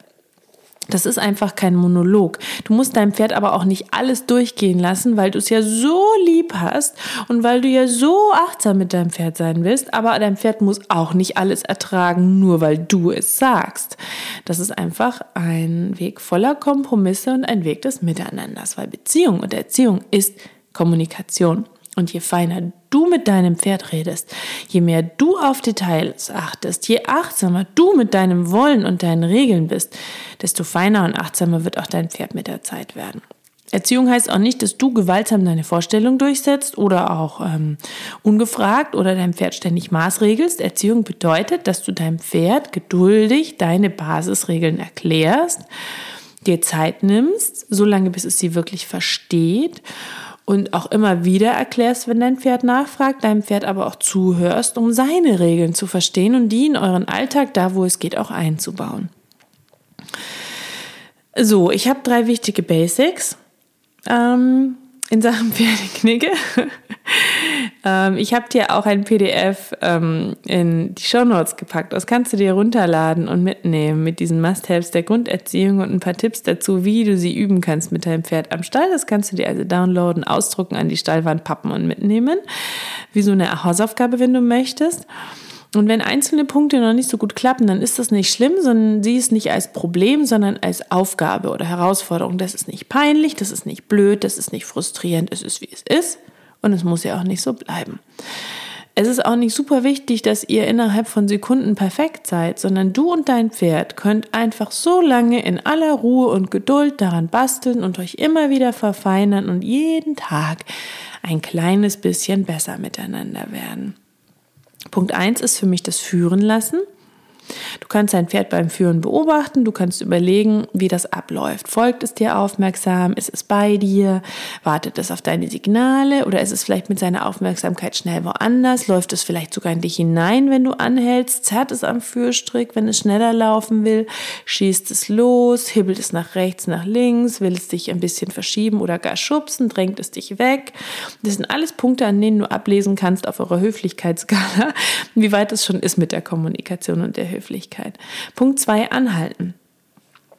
Das 0.89 1.07
ist 1.07 1.19
einfach 1.19 1.55
kein 1.55 1.75
Monolog. 1.75 2.39
Du 2.65 2.75
musst 2.75 2.97
deinem 2.97 3.13
Pferd 3.13 3.33
aber 3.33 3.55
auch 3.55 3.65
nicht 3.65 3.93
alles 3.93 4.27
durchgehen 4.27 4.79
lassen, 4.79 5.17
weil 5.17 5.31
du 5.31 5.39
es 5.39 5.49
ja 5.49 5.63
so 5.63 6.03
lieb 6.25 6.55
hast 6.55 6.97
und 7.29 7.43
weil 7.43 7.61
du 7.61 7.69
ja 7.69 7.87
so 7.87 8.33
achtsam 8.33 8.79
mit 8.79 8.93
deinem 8.93 9.11
Pferd 9.11 9.37
sein 9.37 9.65
willst. 9.65 9.95
Aber 9.95 10.19
dein 10.19 10.37
Pferd 10.37 10.61
muss 10.61 10.81
auch 10.91 11.15
nicht 11.15 11.37
alles 11.37 11.63
ertragen, 11.63 12.39
nur 12.39 12.61
weil 12.61 12.79
du 12.79 13.11
es 13.11 13.39
sagst. 13.39 13.97
Das 14.45 14.59
ist 14.59 14.77
einfach 14.77 15.21
ein 15.35 15.99
Weg 15.99 16.21
voller 16.21 16.55
Kompromisse 16.55 17.33
und 17.33 17.45
ein 17.45 17.65
Weg 17.65 17.83
des 17.83 18.03
Miteinanders, 18.03 18.77
weil 18.77 18.89
Beziehung 18.89 19.41
und 19.41 19.55
Erziehung 19.55 20.01
ist 20.11 20.35
Kommunikation. 20.73 21.67
Und 21.97 22.13
je 22.13 22.21
feiner 22.21 22.73
du 22.91 23.07
mit 23.09 23.29
deinem 23.29 23.57
Pferd 23.57 23.93
redest, 23.93 24.35
je 24.69 24.81
mehr 24.81 25.03
du 25.03 25.39
auf 25.39 25.61
Details 25.61 26.31
achtest, 26.31 26.89
je 26.89 27.05
achtsamer 27.07 27.67
du 27.75 27.95
mit 27.97 28.15
deinem 28.15 28.51
Wollen 28.51 28.85
und 28.85 29.03
deinen 29.03 29.25
Regeln 29.25 29.69
bist, 29.69 29.97
desto 30.43 30.65
feiner 30.65 31.05
und 31.05 31.15
achtsamer 31.15 31.65
wird 31.65 31.79
auch 31.79 31.87
dein 31.87 32.11
Pferd 32.11 32.35
mit 32.35 32.49
der 32.49 32.63
Zeit 32.63 32.97
werden. 32.97 33.23
Erziehung 33.71 34.09
heißt 34.09 34.31
auch 34.31 34.39
nicht, 34.39 34.63
dass 34.63 34.77
du 34.77 34.93
gewaltsam 34.93 35.45
deine 35.45 35.65
Vorstellung 35.65 36.19
durchsetzt 36.19 36.79
oder 36.79 37.19
auch 37.19 37.41
ähm, 37.41 37.77
ungefragt 38.23 38.95
oder 38.95 39.15
dein 39.15 39.33
Pferd 39.33 39.55
ständig 39.55 39.91
maßregelst. 39.91 40.61
Erziehung 40.61 41.03
bedeutet, 41.03 41.67
dass 41.67 41.83
du 41.83 41.93
deinem 41.93 42.19
Pferd 42.19 42.73
geduldig 42.73 43.57
deine 43.57 43.91
Basisregeln 43.91 44.79
erklärst, 44.79 45.63
dir 46.47 46.61
Zeit 46.61 47.03
nimmst, 47.03 47.67
solange 47.69 48.11
bis 48.11 48.25
es 48.25 48.39
sie 48.39 48.55
wirklich 48.55 48.87
versteht 48.87 49.83
und 50.45 50.75
auch 50.75 50.91
immer 50.91 51.25
wieder 51.25 51.51
erklärst, 51.51 52.07
wenn 52.07 52.21
dein 52.21 52.37
Pferd 52.37 52.65
nachfragt, 52.65 53.25
deinem 53.25 53.43
Pferd 53.43 53.65
aber 53.65 53.87
auch 53.87 53.97
zuhörst, 53.97 54.77
um 54.77 54.93
seine 54.93 55.41
Regeln 55.41 55.75
zu 55.75 55.87
verstehen 55.87 56.35
und 56.35 56.49
die 56.51 56.67
in 56.67 56.77
euren 56.77 57.09
Alltag, 57.09 57.55
da 57.55 57.75
wo 57.75 57.85
es 57.85 57.99
geht, 57.99 58.19
auch 58.19 58.31
einzubauen. 58.31 59.09
So, 61.37 61.71
ich 61.71 61.89
habe 61.89 62.01
drei 62.03 62.27
wichtige 62.27 62.63
Basics. 62.63 63.37
Ähm, 64.07 64.77
in 65.11 65.23
Sachen 65.23 65.53
Pferdeknicke. 65.53 66.31
Ähm, 67.85 68.17
ich 68.17 68.33
habe 68.33 68.49
dir 68.49 68.75
auch 68.75 68.87
ein 68.87 69.05
PDF 69.05 69.73
ähm, 69.83 70.37
in 70.47 70.95
die 70.95 71.03
Show 71.03 71.25
Notes 71.25 71.57
gepackt. 71.57 71.93
Das 71.93 72.07
kannst 72.07 72.33
du 72.33 72.37
dir 72.37 72.55
runterladen 72.55 73.29
und 73.29 73.43
mitnehmen 73.43 74.03
mit 74.03 74.21
diesen 74.21 74.41
Must-Haves 74.41 74.91
der 74.91 75.03
Grunderziehung 75.03 75.81
und 75.81 75.93
ein 75.93 76.01
paar 76.01 76.15
Tipps 76.15 76.43
dazu, 76.43 76.85
wie 76.85 77.05
du 77.05 77.19
sie 77.19 77.37
üben 77.37 77.61
kannst 77.61 77.93
mit 77.93 78.07
deinem 78.07 78.25
Pferd 78.25 78.53
am 78.53 78.63
Stall. 78.63 78.91
Das 78.91 79.07
kannst 79.07 79.33
du 79.33 79.37
dir 79.37 79.49
also 79.49 79.65
downloaden, 79.65 80.25
ausdrucken, 80.25 80.77
an 80.77 80.89
die 80.89 80.97
Stallwand 80.97 81.45
pappen 81.45 81.71
und 81.71 81.87
mitnehmen. 81.87 82.39
Wie 83.13 83.23
so 83.23 83.33
eine 83.33 83.65
Hausaufgabe, 83.65 84.19
wenn 84.19 84.33
du 84.33 84.41
möchtest. 84.41 85.07
Und 85.77 85.89
wenn 85.89 86.01
einzelne 86.01 86.45
Punkte 86.45 86.81
noch 86.81 86.93
nicht 86.93 87.11
so 87.11 87.19
gut 87.19 87.35
klappen, 87.35 87.67
dann 87.67 87.83
ist 87.83 87.99
das 87.99 88.13
nicht 88.13 88.33
schlimm, 88.33 88.53
sondern 88.61 89.03
sieh 89.03 89.17
es 89.19 89.33
nicht 89.33 89.51
als 89.51 89.73
Problem, 89.73 90.25
sondern 90.25 90.57
als 90.63 90.91
Aufgabe 90.93 91.51
oder 91.51 91.65
Herausforderung. 91.65 92.39
Das 92.39 92.55
ist 92.55 92.69
nicht 92.69 92.89
peinlich, 92.89 93.35
das 93.35 93.51
ist 93.51 93.67
nicht 93.67 93.89
blöd, 93.89 94.23
das 94.23 94.39
ist 94.39 94.53
nicht 94.53 94.67
frustrierend, 94.67 95.33
es 95.33 95.43
ist 95.43 95.61
wie 95.61 95.69
es 95.71 95.83
ist 95.83 96.19
und 96.65 96.73
es 96.73 96.83
muss 96.83 97.05
ja 97.05 97.19
auch 97.19 97.25
nicht 97.25 97.43
so 97.43 97.53
bleiben. 97.53 98.01
Es 98.97 99.09
ist 99.09 99.25
auch 99.25 99.35
nicht 99.35 99.55
super 99.55 99.83
wichtig, 99.83 100.23
dass 100.23 100.49
ihr 100.49 100.69
innerhalb 100.69 101.09
von 101.09 101.27
Sekunden 101.27 101.75
perfekt 101.75 102.29
seid, 102.29 102.61
sondern 102.61 102.93
du 102.93 103.13
und 103.13 103.29
dein 103.29 103.51
Pferd 103.51 103.97
könnt 103.97 104.33
einfach 104.33 104.71
so 104.71 105.01
lange 105.01 105.45
in 105.45 105.59
aller 105.67 105.93
Ruhe 105.93 106.29
und 106.29 106.53
Geduld 106.53 107.01
daran 107.01 107.27
basteln 107.27 107.83
und 107.83 107.99
euch 107.99 108.15
immer 108.15 108.51
wieder 108.51 108.73
verfeinern 108.73 109.49
und 109.49 109.63
jeden 109.63 110.15
Tag 110.15 110.65
ein 111.23 111.43
kleines 111.43 111.97
bisschen 111.97 112.45
besser 112.45 112.79
miteinander 112.79 113.47
werden. 113.51 113.97
Punkt 114.93 115.13
eins 115.13 115.41
ist 115.41 115.59
für 115.59 115.67
mich 115.67 115.83
das 115.83 115.99
Führen 115.99 116.41
lassen. 116.41 116.81
Du 117.81 117.89
kannst 117.89 118.15
dein 118.15 118.29
Pferd 118.29 118.51
beim 118.51 118.71
Führen 118.71 119.01
beobachten, 119.01 119.65
du 119.65 119.73
kannst 119.73 120.01
überlegen, 120.01 120.67
wie 120.73 120.89
das 120.89 121.07
abläuft. 121.07 121.69
Folgt 121.69 122.03
es 122.03 122.15
dir 122.15 122.39
aufmerksam? 122.39 123.13
Ist 123.15 123.31
es 123.33 123.43
bei 123.43 123.77
dir? 123.77 124.23
Wartet 124.63 124.99
es 124.99 125.11
auf 125.11 125.23
deine 125.23 125.49
Signale? 125.49 126.27
Oder 126.27 126.41
ist 126.41 126.53
es 126.53 126.65
vielleicht 126.65 126.89
mit 126.89 126.99
seiner 126.99 127.27
Aufmerksamkeit 127.27 127.97
schnell 127.97 128.25
woanders? 128.25 128.89
Läuft 128.89 129.13
es 129.13 129.23
vielleicht 129.23 129.55
sogar 129.55 129.73
in 129.73 129.81
dich 129.81 129.97
hinein, 129.97 130.51
wenn 130.51 130.65
du 130.65 130.73
anhältst? 130.73 131.45
Zerrt 131.45 131.73
es 131.73 131.85
am 131.85 132.01
Führstrick, 132.01 132.75
wenn 132.77 132.89
es 132.89 132.99
schneller 132.99 133.33
laufen 133.33 133.85
will? 133.85 134.07
Schießt 134.45 134.91
es 134.91 135.09
los? 135.09 135.69
Hibbelt 135.69 135.99
es 135.99 136.13
nach 136.13 136.35
rechts, 136.35 136.67
nach 136.67 136.85
links? 136.85 137.41
Will 137.41 137.55
es 137.55 137.69
dich 137.69 137.91
ein 137.91 138.01
bisschen 138.01 138.31
verschieben 138.31 138.81
oder 138.81 138.99
gar 138.99 139.17
schubsen? 139.17 139.69
Drängt 139.69 140.01
es 140.01 140.11
dich 140.11 140.39
weg? 140.39 140.73
Das 141.23 141.35
sind 141.35 141.51
alles 141.51 141.73
Punkte, 141.73 142.07
an 142.07 142.21
denen 142.21 142.39
du 142.39 142.51
ablesen 142.51 142.97
kannst 142.97 143.29
auf 143.29 143.41
eurer 143.41 143.61
Höflichkeitsskala, 143.61 144.73
wie 145.15 145.33
weit 145.33 145.53
es 145.53 145.65
schon 145.65 145.81
ist 145.81 145.99
mit 145.99 146.13
der 146.13 146.23
Kommunikation 146.23 147.01
und 147.01 147.17
der 147.17 147.34
Höflichkeit. 147.35 147.99
Punkt 148.35 148.59
zwei, 148.59 148.91
anhalten. 148.91 149.55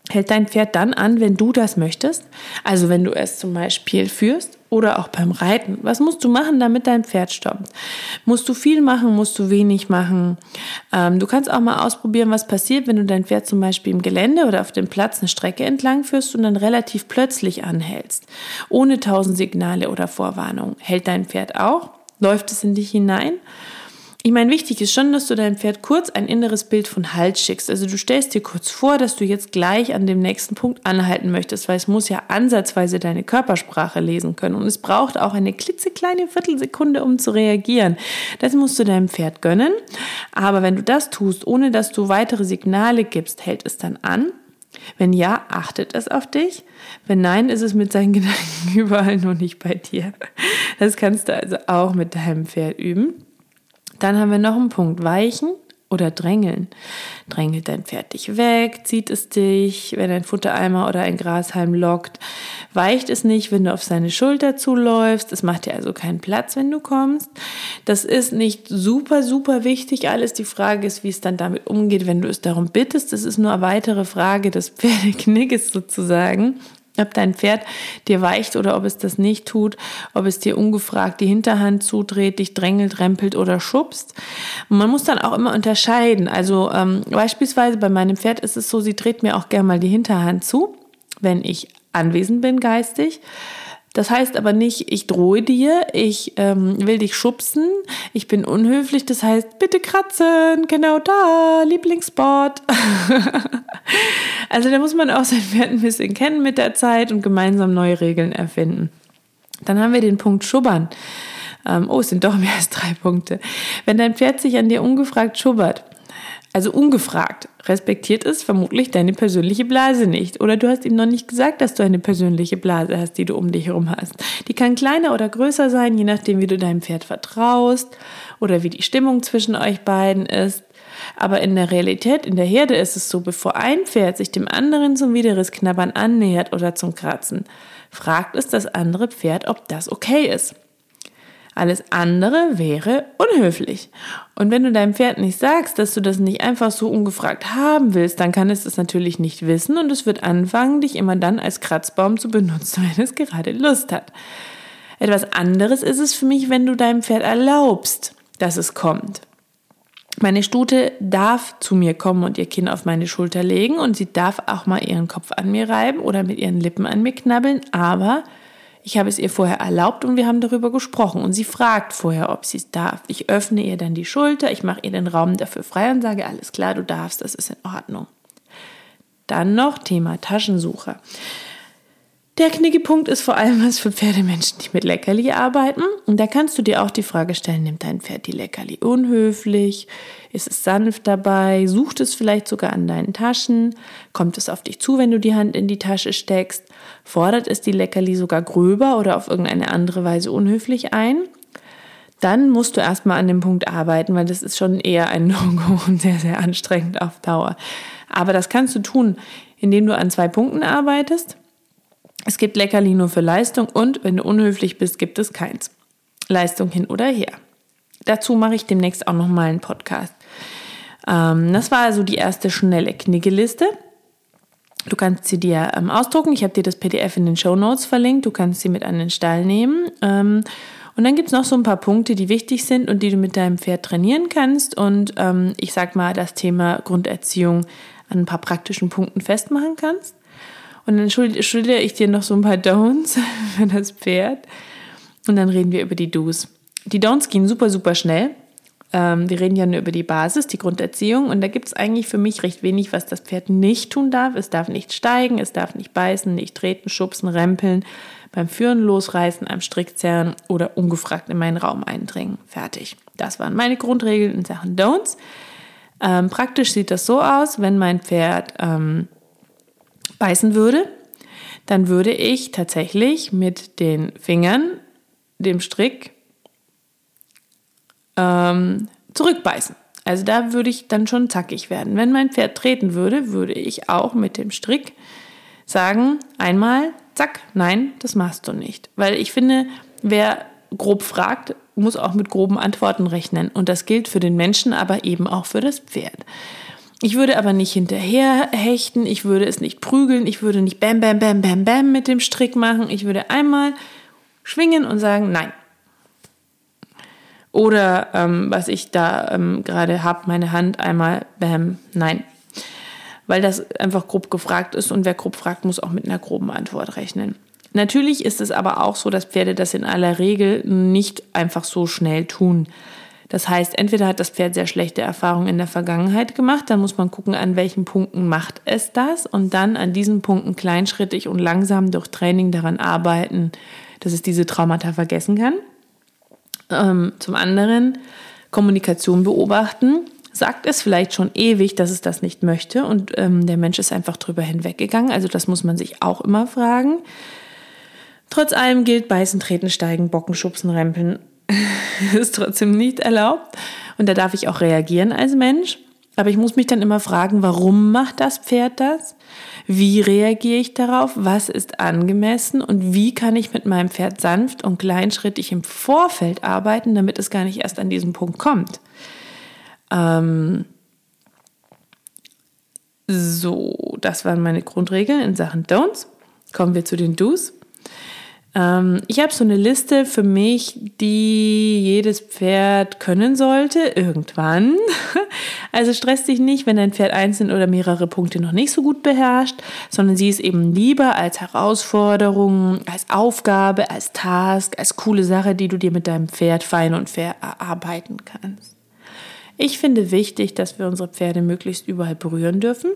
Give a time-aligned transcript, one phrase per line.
[0.10, 2.24] Hält dein Pferd dann an, wenn du das möchtest?
[2.64, 5.80] Also wenn du es zum Beispiel führst oder auch beim Reiten.
[5.82, 7.70] Was musst du machen, damit dein Pferd stoppt?
[8.24, 10.38] Musst du viel machen, musst du wenig machen?
[10.94, 14.02] Ähm, du kannst auch mal ausprobieren, was passiert, wenn du dein Pferd zum Beispiel im
[14.04, 18.28] Gelände oder auf dem Platz eine Strecke entlang führst und dann relativ plötzlich anhältst.
[18.70, 20.76] Ohne tausend Signale oder Vorwarnung.
[20.80, 21.90] Hält dein Pferd auch?
[22.20, 23.34] Läuft es in dich hinein?
[24.26, 27.38] Ich meine, wichtig ist schon, dass du deinem Pferd kurz ein inneres Bild von Halt
[27.38, 27.70] schickst.
[27.70, 31.30] Also du stellst dir kurz vor, dass du jetzt gleich an dem nächsten Punkt anhalten
[31.30, 34.56] möchtest, weil es muss ja ansatzweise deine Körpersprache lesen können.
[34.56, 37.98] Und es braucht auch eine klitzekleine Viertelsekunde, um zu reagieren.
[38.40, 39.74] Das musst du deinem Pferd gönnen.
[40.32, 44.32] Aber wenn du das tust, ohne dass du weitere Signale gibst, hält es dann an.
[44.98, 46.64] Wenn ja, achtet es auf dich.
[47.06, 50.14] Wenn nein, ist es mit seinen Gedanken überall nur nicht bei dir.
[50.80, 53.14] Das kannst du also auch mit deinem Pferd üben.
[54.00, 55.50] Dann haben wir noch einen Punkt, weichen
[55.90, 56.68] oder drängeln.
[57.30, 62.20] Drängelt dein Pferd dich weg, zieht es dich, wenn ein Futtereimer oder ein Grashalm lockt,
[62.74, 65.32] weicht es nicht, wenn du auf seine Schulter zuläufst.
[65.32, 67.30] Es macht dir also keinen Platz, wenn du kommst.
[67.86, 70.10] Das ist nicht super, super wichtig.
[70.10, 73.14] Alles die Frage ist, wie es dann damit umgeht, wenn du es darum bittest.
[73.14, 76.60] Das ist nur eine weitere Frage des Pferdeknickes sozusagen
[76.98, 77.62] ob dein Pferd
[78.08, 79.78] dir weicht oder ob es das nicht tut,
[80.14, 84.14] ob es dir ungefragt die Hinterhand zudreht, dich drängelt, rempelt oder schubst.
[84.70, 86.28] Man muss dann auch immer unterscheiden.
[86.28, 89.80] Also ähm, beispielsweise bei meinem Pferd ist es so, sie dreht mir auch gerne mal
[89.80, 90.76] die Hinterhand zu,
[91.22, 93.22] wenn ich anwesend bin geistig.
[93.96, 97.66] Das heißt aber nicht, ich drohe dir, ich ähm, will dich schubsen,
[98.12, 99.06] ich bin unhöflich.
[99.06, 102.62] Das heißt, bitte kratzen, genau da, Lieblingsspot.
[104.50, 107.74] also da muss man auch sein Pferd ein bisschen kennen mit der Zeit und gemeinsam
[107.74, 108.90] neue Regeln erfinden.
[109.64, 110.90] Dann haben wir den Punkt Schubbern.
[111.66, 113.40] Ähm, oh, es sind doch mehr als drei Punkte.
[113.86, 115.86] Wenn dein Pferd sich an dir ungefragt schubbert,
[116.56, 120.40] also ungefragt, respektiert es vermutlich deine persönliche Blase nicht.
[120.40, 123.36] Oder du hast ihm noch nicht gesagt, dass du eine persönliche Blase hast, die du
[123.36, 124.14] um dich herum hast.
[124.48, 127.98] Die kann kleiner oder größer sein, je nachdem, wie du deinem Pferd vertraust
[128.40, 130.64] oder wie die Stimmung zwischen euch beiden ist.
[131.18, 134.48] Aber in der Realität, in der Herde ist es so, bevor ein Pferd sich dem
[134.48, 137.44] anderen zum Widerrissknabbern annähert oder zum Kratzen,
[137.92, 140.56] fragt es das andere Pferd, ob das okay ist.
[141.58, 143.90] Alles andere wäre unhöflich.
[144.36, 147.94] Und wenn du deinem Pferd nicht sagst, dass du das nicht einfach so ungefragt haben
[147.94, 151.40] willst, dann kann es das natürlich nicht wissen und es wird anfangen, dich immer dann
[151.40, 154.12] als Kratzbaum zu benutzen, wenn es gerade Lust hat.
[155.00, 159.22] Etwas anderes ist es für mich, wenn du deinem Pferd erlaubst, dass es kommt.
[160.22, 164.12] Meine Stute darf zu mir kommen und ihr Kinn auf meine Schulter legen und sie
[164.12, 167.62] darf auch mal ihren Kopf an mir reiben oder mit ihren Lippen an mir knabbeln,
[167.72, 168.24] aber
[168.86, 171.24] ich habe es ihr vorher erlaubt und wir haben darüber gesprochen.
[171.24, 173.02] Und sie fragt vorher, ob sie es darf.
[173.08, 176.24] Ich öffne ihr dann die Schulter, ich mache ihr den Raum dafür frei und sage,
[176.24, 178.06] alles klar, du darfst, das ist in Ordnung.
[179.26, 180.98] Dann noch Thema Taschensuche.
[182.38, 185.84] Der Knickepunkt ist vor allem was für Pferdemenschen, die mit Leckerli arbeiten.
[186.06, 189.88] Und da kannst du dir auch die Frage stellen, nimmt dein Pferd die Leckerli unhöflich?
[190.34, 191.66] Ist es sanft dabei?
[191.66, 193.74] Sucht es vielleicht sogar an deinen Taschen?
[194.12, 196.66] Kommt es auf dich zu, wenn du die Hand in die Tasche steckst?
[197.06, 201.20] Fordert es die Leckerli sogar gröber oder auf irgendeine andere Weise unhöflich ein?
[202.20, 205.80] Dann musst du erstmal an dem Punkt arbeiten, weil das ist schon eher ein No-Go
[205.88, 207.56] und sehr, sehr anstrengend auf Dauer.
[208.10, 209.16] Aber das kannst du tun,
[209.58, 211.38] indem du an zwei Punkten arbeitest
[212.24, 215.72] es gibt Leckerli nur für Leistung und wenn du unhöflich bist, gibt es keins.
[216.28, 217.34] Leistung hin oder her.
[218.06, 220.14] Dazu mache ich demnächst auch nochmal einen Podcast.
[221.08, 223.66] Ähm, das war also die erste schnelle Kniggeliste.
[224.88, 226.34] Du kannst sie dir ähm, ausdrucken.
[226.34, 228.26] Ich habe dir das PDF in den Show Notes verlinkt.
[228.26, 229.92] Du kannst sie mit an den Stall nehmen.
[230.02, 230.44] Ähm,
[230.96, 233.18] und dann gibt es noch so ein paar Punkte, die wichtig sind und die du
[233.18, 234.78] mit deinem Pferd trainieren kannst.
[234.78, 237.66] Und ähm, ich sag mal, das Thema Grunderziehung
[238.10, 240.16] an ein paar praktischen Punkten festmachen kannst.
[240.86, 243.18] Und dann schildere ich dir noch so ein paar Don'ts
[243.58, 244.48] für das Pferd.
[245.28, 246.48] Und dann reden wir über die Do's.
[246.86, 248.32] Die Don'ts gehen super, super schnell.
[248.94, 251.30] Ähm, wir reden ja nur über die Basis, die Grunderziehung.
[251.30, 254.36] Und da gibt es eigentlich für mich recht wenig, was das Pferd nicht tun darf.
[254.36, 257.84] Es darf nicht steigen, es darf nicht beißen, nicht treten, schubsen, rempeln,
[258.32, 262.38] beim Führen losreißen, am Strick zerren oder ungefragt in meinen Raum eindringen.
[262.46, 262.96] Fertig.
[263.18, 265.18] Das waren meine Grundregeln in Sachen Don'ts.
[266.02, 269.08] Ähm, praktisch sieht das so aus, wenn mein Pferd ähm,
[270.18, 270.88] beißen würde,
[271.66, 274.80] dann würde ich tatsächlich mit den Fingern
[275.40, 276.12] dem Strick
[278.18, 279.76] ähm, zurückbeißen.
[280.04, 281.98] Also da würde ich dann schon zackig werden.
[281.98, 284.94] Wenn mein Pferd treten würde, würde ich auch mit dem Strick
[285.66, 288.90] sagen, einmal, zack, nein, das machst du nicht.
[288.96, 289.66] Weil ich finde,
[290.04, 290.46] wer
[290.78, 293.50] grob fragt, muss auch mit groben Antworten rechnen.
[293.50, 296.18] Und das gilt für den Menschen, aber eben auch für das Pferd.
[297.02, 301.02] Ich würde aber nicht hinterher hechten, ich würde es nicht prügeln, ich würde nicht bam,
[301.02, 302.90] bam, bam, bam, bam mit dem Strick machen.
[302.90, 303.74] Ich würde einmal
[304.44, 305.52] schwingen und sagen, nein.
[307.52, 312.24] Oder ähm, was ich da ähm, gerade habe, meine Hand einmal, bam, nein.
[313.28, 316.52] Weil das einfach grob gefragt ist und wer grob fragt, muss auch mit einer groben
[316.52, 317.36] Antwort rechnen.
[317.74, 321.88] Natürlich ist es aber auch so, dass Pferde das in aller Regel nicht einfach so
[321.88, 322.68] schnell tun.
[323.30, 326.98] Das heißt, entweder hat das Pferd sehr schlechte Erfahrungen in der Vergangenheit gemacht, dann muss
[326.98, 331.40] man gucken, an welchen Punkten macht es das und dann an diesen Punkten kleinschrittig und
[331.40, 333.52] langsam durch Training daran arbeiten,
[334.00, 335.56] dass es diese Traumata vergessen kann.
[336.70, 337.98] Ähm, zum anderen
[338.52, 340.06] Kommunikation beobachten.
[340.32, 343.94] Sagt es vielleicht schon ewig, dass es das nicht möchte und ähm, der Mensch ist
[343.94, 345.12] einfach drüber hinweggegangen.
[345.12, 347.00] Also das muss man sich auch immer fragen.
[348.30, 351.20] Trotz allem gilt Beißen, Treten, Steigen, Bocken, Schubsen, Rempeln
[352.14, 353.56] ist trotzdem nicht erlaubt.
[353.98, 355.78] Und da darf ich auch reagieren als Mensch.
[356.18, 359.16] Aber ich muss mich dann immer fragen, warum macht das Pferd das?
[359.68, 361.12] Wie reagiere ich darauf?
[361.16, 362.62] Was ist angemessen?
[362.62, 367.30] Und wie kann ich mit meinem Pferd sanft und kleinschrittig im Vorfeld arbeiten, damit es
[367.30, 368.80] gar nicht erst an diesen Punkt kommt?
[369.92, 370.66] Ähm
[373.08, 376.08] so, das waren meine Grundregeln in Sachen Don'ts.
[376.54, 377.54] Kommen wir zu den Do's.
[378.56, 384.78] Ähm, ich habe so eine Liste für mich, die jedes Pferd können sollte, irgendwann.
[385.72, 389.04] Also stress dich nicht, wenn dein Pferd einzeln oder mehrere Punkte noch nicht so gut
[389.04, 389.56] beherrscht,
[389.90, 395.68] sondern sieh es eben lieber als Herausforderung, als Aufgabe, als Task, als coole Sache, die
[395.68, 398.78] du dir mit deinem Pferd fein und fair erarbeiten kannst.
[399.58, 402.92] Ich finde wichtig, dass wir unsere Pferde möglichst überall berühren dürfen,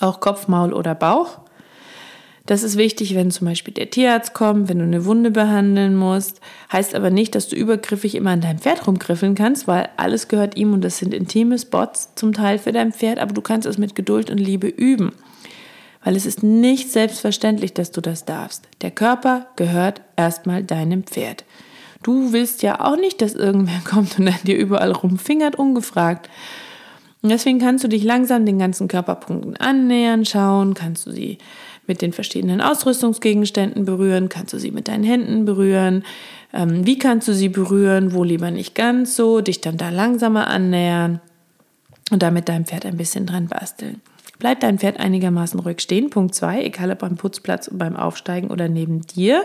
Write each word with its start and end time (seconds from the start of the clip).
auch 0.00 0.18
Kopf, 0.18 0.48
Maul 0.48 0.72
oder 0.72 0.96
Bauch. 0.96 1.42
Das 2.46 2.64
ist 2.64 2.76
wichtig, 2.76 3.14
wenn 3.14 3.30
zum 3.30 3.46
Beispiel 3.46 3.72
der 3.72 3.90
Tierarzt 3.90 4.34
kommt, 4.34 4.68
wenn 4.68 4.78
du 4.78 4.84
eine 4.84 5.04
Wunde 5.04 5.30
behandeln 5.30 5.94
musst. 5.94 6.40
Heißt 6.72 6.94
aber 6.94 7.10
nicht, 7.10 7.34
dass 7.34 7.48
du 7.48 7.54
übergriffig 7.54 8.16
immer 8.16 8.30
an 8.30 8.40
deinem 8.40 8.58
Pferd 8.58 8.86
rumgriffeln 8.86 9.36
kannst, 9.36 9.68
weil 9.68 9.88
alles 9.96 10.26
gehört 10.26 10.56
ihm 10.56 10.72
und 10.72 10.82
das 10.82 10.98
sind 10.98 11.14
intime 11.14 11.58
Spots 11.58 12.10
zum 12.16 12.32
Teil 12.32 12.58
für 12.58 12.72
dein 12.72 12.92
Pferd, 12.92 13.20
aber 13.20 13.32
du 13.32 13.42
kannst 13.42 13.66
es 13.66 13.78
mit 13.78 13.94
Geduld 13.94 14.28
und 14.28 14.38
Liebe 14.38 14.66
üben. 14.66 15.12
Weil 16.02 16.16
es 16.16 16.26
ist 16.26 16.42
nicht 16.42 16.90
selbstverständlich, 16.90 17.74
dass 17.74 17.92
du 17.92 18.00
das 18.00 18.24
darfst. 18.24 18.66
Der 18.80 18.90
Körper 18.90 19.46
gehört 19.54 20.00
erstmal 20.16 20.64
deinem 20.64 21.04
Pferd. 21.04 21.44
Du 22.02 22.32
willst 22.32 22.64
ja 22.64 22.80
auch 22.80 22.96
nicht, 22.96 23.22
dass 23.22 23.34
irgendwer 23.34 23.80
kommt 23.84 24.18
und 24.18 24.26
an 24.26 24.34
dir 24.44 24.56
überall 24.56 24.90
rumfingert, 24.90 25.56
ungefragt. 25.56 26.28
Und 27.22 27.28
deswegen 27.28 27.60
kannst 27.60 27.84
du 27.84 27.88
dich 27.88 28.02
langsam 28.02 28.44
den 28.44 28.58
ganzen 28.58 28.88
Körperpunkten 28.88 29.56
annähern, 29.56 30.24
schauen, 30.24 30.74
kannst 30.74 31.06
du 31.06 31.12
sie 31.12 31.38
mit 31.86 32.02
den 32.02 32.12
verschiedenen 32.12 32.60
Ausrüstungsgegenständen 32.60 33.84
berühren? 33.84 34.28
Kannst 34.28 34.52
du 34.52 34.58
sie 34.58 34.70
mit 34.70 34.88
deinen 34.88 35.04
Händen 35.04 35.44
berühren? 35.44 36.04
Ähm, 36.52 36.86
wie 36.86 36.98
kannst 36.98 37.28
du 37.28 37.34
sie 37.34 37.48
berühren? 37.48 38.12
Wo 38.12 38.24
lieber 38.24 38.50
nicht 38.50 38.74
ganz 38.74 39.16
so? 39.16 39.40
Dich 39.40 39.60
dann 39.60 39.76
da 39.76 39.90
langsamer 39.90 40.46
annähern 40.48 41.20
und 42.10 42.22
damit 42.22 42.48
deinem 42.48 42.66
Pferd 42.66 42.86
ein 42.86 42.96
bisschen 42.96 43.26
dran 43.26 43.48
basteln. 43.48 44.00
Bleibt 44.38 44.62
dein 44.62 44.78
Pferd 44.78 44.98
einigermaßen 44.98 45.60
ruhig 45.60 45.80
stehen. 45.80 46.10
Punkt 46.10 46.34
2, 46.34 46.64
egal 46.64 46.90
ob 46.90 47.02
am 47.04 47.16
Putzplatz, 47.16 47.70
beim 47.72 47.96
Aufsteigen 47.96 48.50
oder 48.50 48.68
neben 48.68 49.02
dir. 49.02 49.44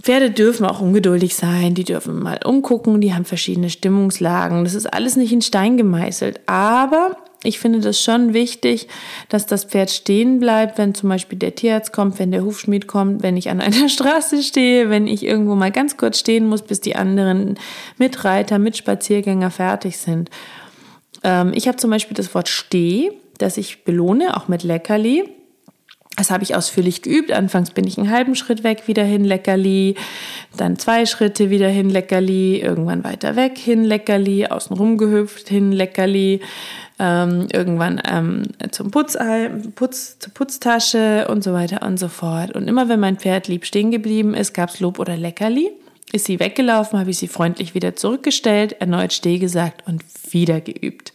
Pferde 0.00 0.30
dürfen 0.30 0.66
auch 0.66 0.80
ungeduldig 0.80 1.34
sein, 1.36 1.74
die 1.74 1.84
dürfen 1.84 2.20
mal 2.20 2.40
umgucken, 2.44 3.00
die 3.00 3.14
haben 3.14 3.24
verschiedene 3.24 3.70
Stimmungslagen. 3.70 4.64
Das 4.64 4.74
ist 4.74 4.92
alles 4.92 5.16
nicht 5.16 5.32
in 5.32 5.42
Stein 5.42 5.76
gemeißelt. 5.76 6.40
Aber 6.46 7.16
ich 7.44 7.58
finde 7.58 7.80
das 7.80 8.00
schon 8.00 8.32
wichtig, 8.32 8.88
dass 9.28 9.46
das 9.46 9.64
Pferd 9.64 9.90
stehen 9.90 10.40
bleibt, 10.40 10.78
wenn 10.78 10.94
zum 10.94 11.10
Beispiel 11.10 11.38
der 11.38 11.54
Tierarzt 11.54 11.92
kommt, 11.92 12.18
wenn 12.18 12.32
der 12.32 12.44
Hufschmied 12.44 12.86
kommt, 12.86 13.22
wenn 13.22 13.36
ich 13.36 13.50
an 13.50 13.60
einer 13.60 13.88
Straße 13.90 14.42
stehe, 14.42 14.90
wenn 14.90 15.06
ich 15.06 15.24
irgendwo 15.24 15.54
mal 15.54 15.70
ganz 15.70 15.96
kurz 15.96 16.18
stehen 16.18 16.46
muss, 16.46 16.62
bis 16.62 16.80
die 16.80 16.96
anderen 16.96 17.58
Mitreiter, 17.98 18.58
Mitspaziergänger 18.58 19.50
fertig 19.50 19.98
sind. 19.98 20.30
Ähm, 21.22 21.52
ich 21.54 21.68
habe 21.68 21.76
zum 21.76 21.90
Beispiel 21.90 22.16
das 22.16 22.34
Wort 22.34 22.48
steh, 22.48 23.12
das 23.38 23.56
ich 23.56 23.84
belohne, 23.84 24.36
auch 24.36 24.48
mit 24.48 24.62
Leckerli. 24.62 25.24
Das 26.16 26.30
habe 26.30 26.44
ich 26.44 26.54
ausführlich 26.54 27.02
geübt. 27.02 27.32
Anfangs 27.32 27.72
bin 27.72 27.86
ich 27.86 27.98
einen 27.98 28.10
halben 28.10 28.36
Schritt 28.36 28.62
weg, 28.62 28.86
wieder 28.86 29.02
hin 29.02 29.24
Leckerli, 29.24 29.96
dann 30.56 30.78
zwei 30.78 31.06
Schritte 31.06 31.50
wieder 31.50 31.68
hin 31.68 31.90
Leckerli, 31.90 32.60
irgendwann 32.60 33.02
weiter 33.02 33.34
weg 33.34 33.58
hin 33.58 33.82
Leckerli, 33.82 34.46
außenrum 34.46 34.96
gehüpft 34.96 35.48
hin 35.48 35.72
Leckerli, 35.72 36.40
ähm, 36.98 37.48
irgendwann 37.52 38.00
ähm, 38.08 38.42
zum 38.70 38.90
Putz, 38.90 39.16
Putz, 39.74 40.18
zur 40.18 40.32
Putztasche 40.32 41.26
und 41.28 41.42
so 41.42 41.52
weiter 41.52 41.86
und 41.86 41.98
so 41.98 42.08
fort. 42.08 42.52
Und 42.52 42.68
immer 42.68 42.88
wenn 42.88 43.00
mein 43.00 43.18
Pferd 43.18 43.48
lieb 43.48 43.66
stehen 43.66 43.90
geblieben 43.90 44.34
ist, 44.34 44.54
gab 44.54 44.70
es 44.70 44.80
Lob 44.80 44.98
oder 44.98 45.16
Leckerli. 45.16 45.72
Ist 46.12 46.26
sie 46.26 46.38
weggelaufen, 46.38 46.98
habe 46.98 47.10
ich 47.10 47.18
sie 47.18 47.26
freundlich 47.26 47.74
wieder 47.74 47.96
zurückgestellt, 47.96 48.80
erneut 48.80 49.12
Steh 49.12 49.38
gesagt 49.38 49.82
und 49.88 50.04
wieder 50.30 50.60
geübt. 50.60 51.12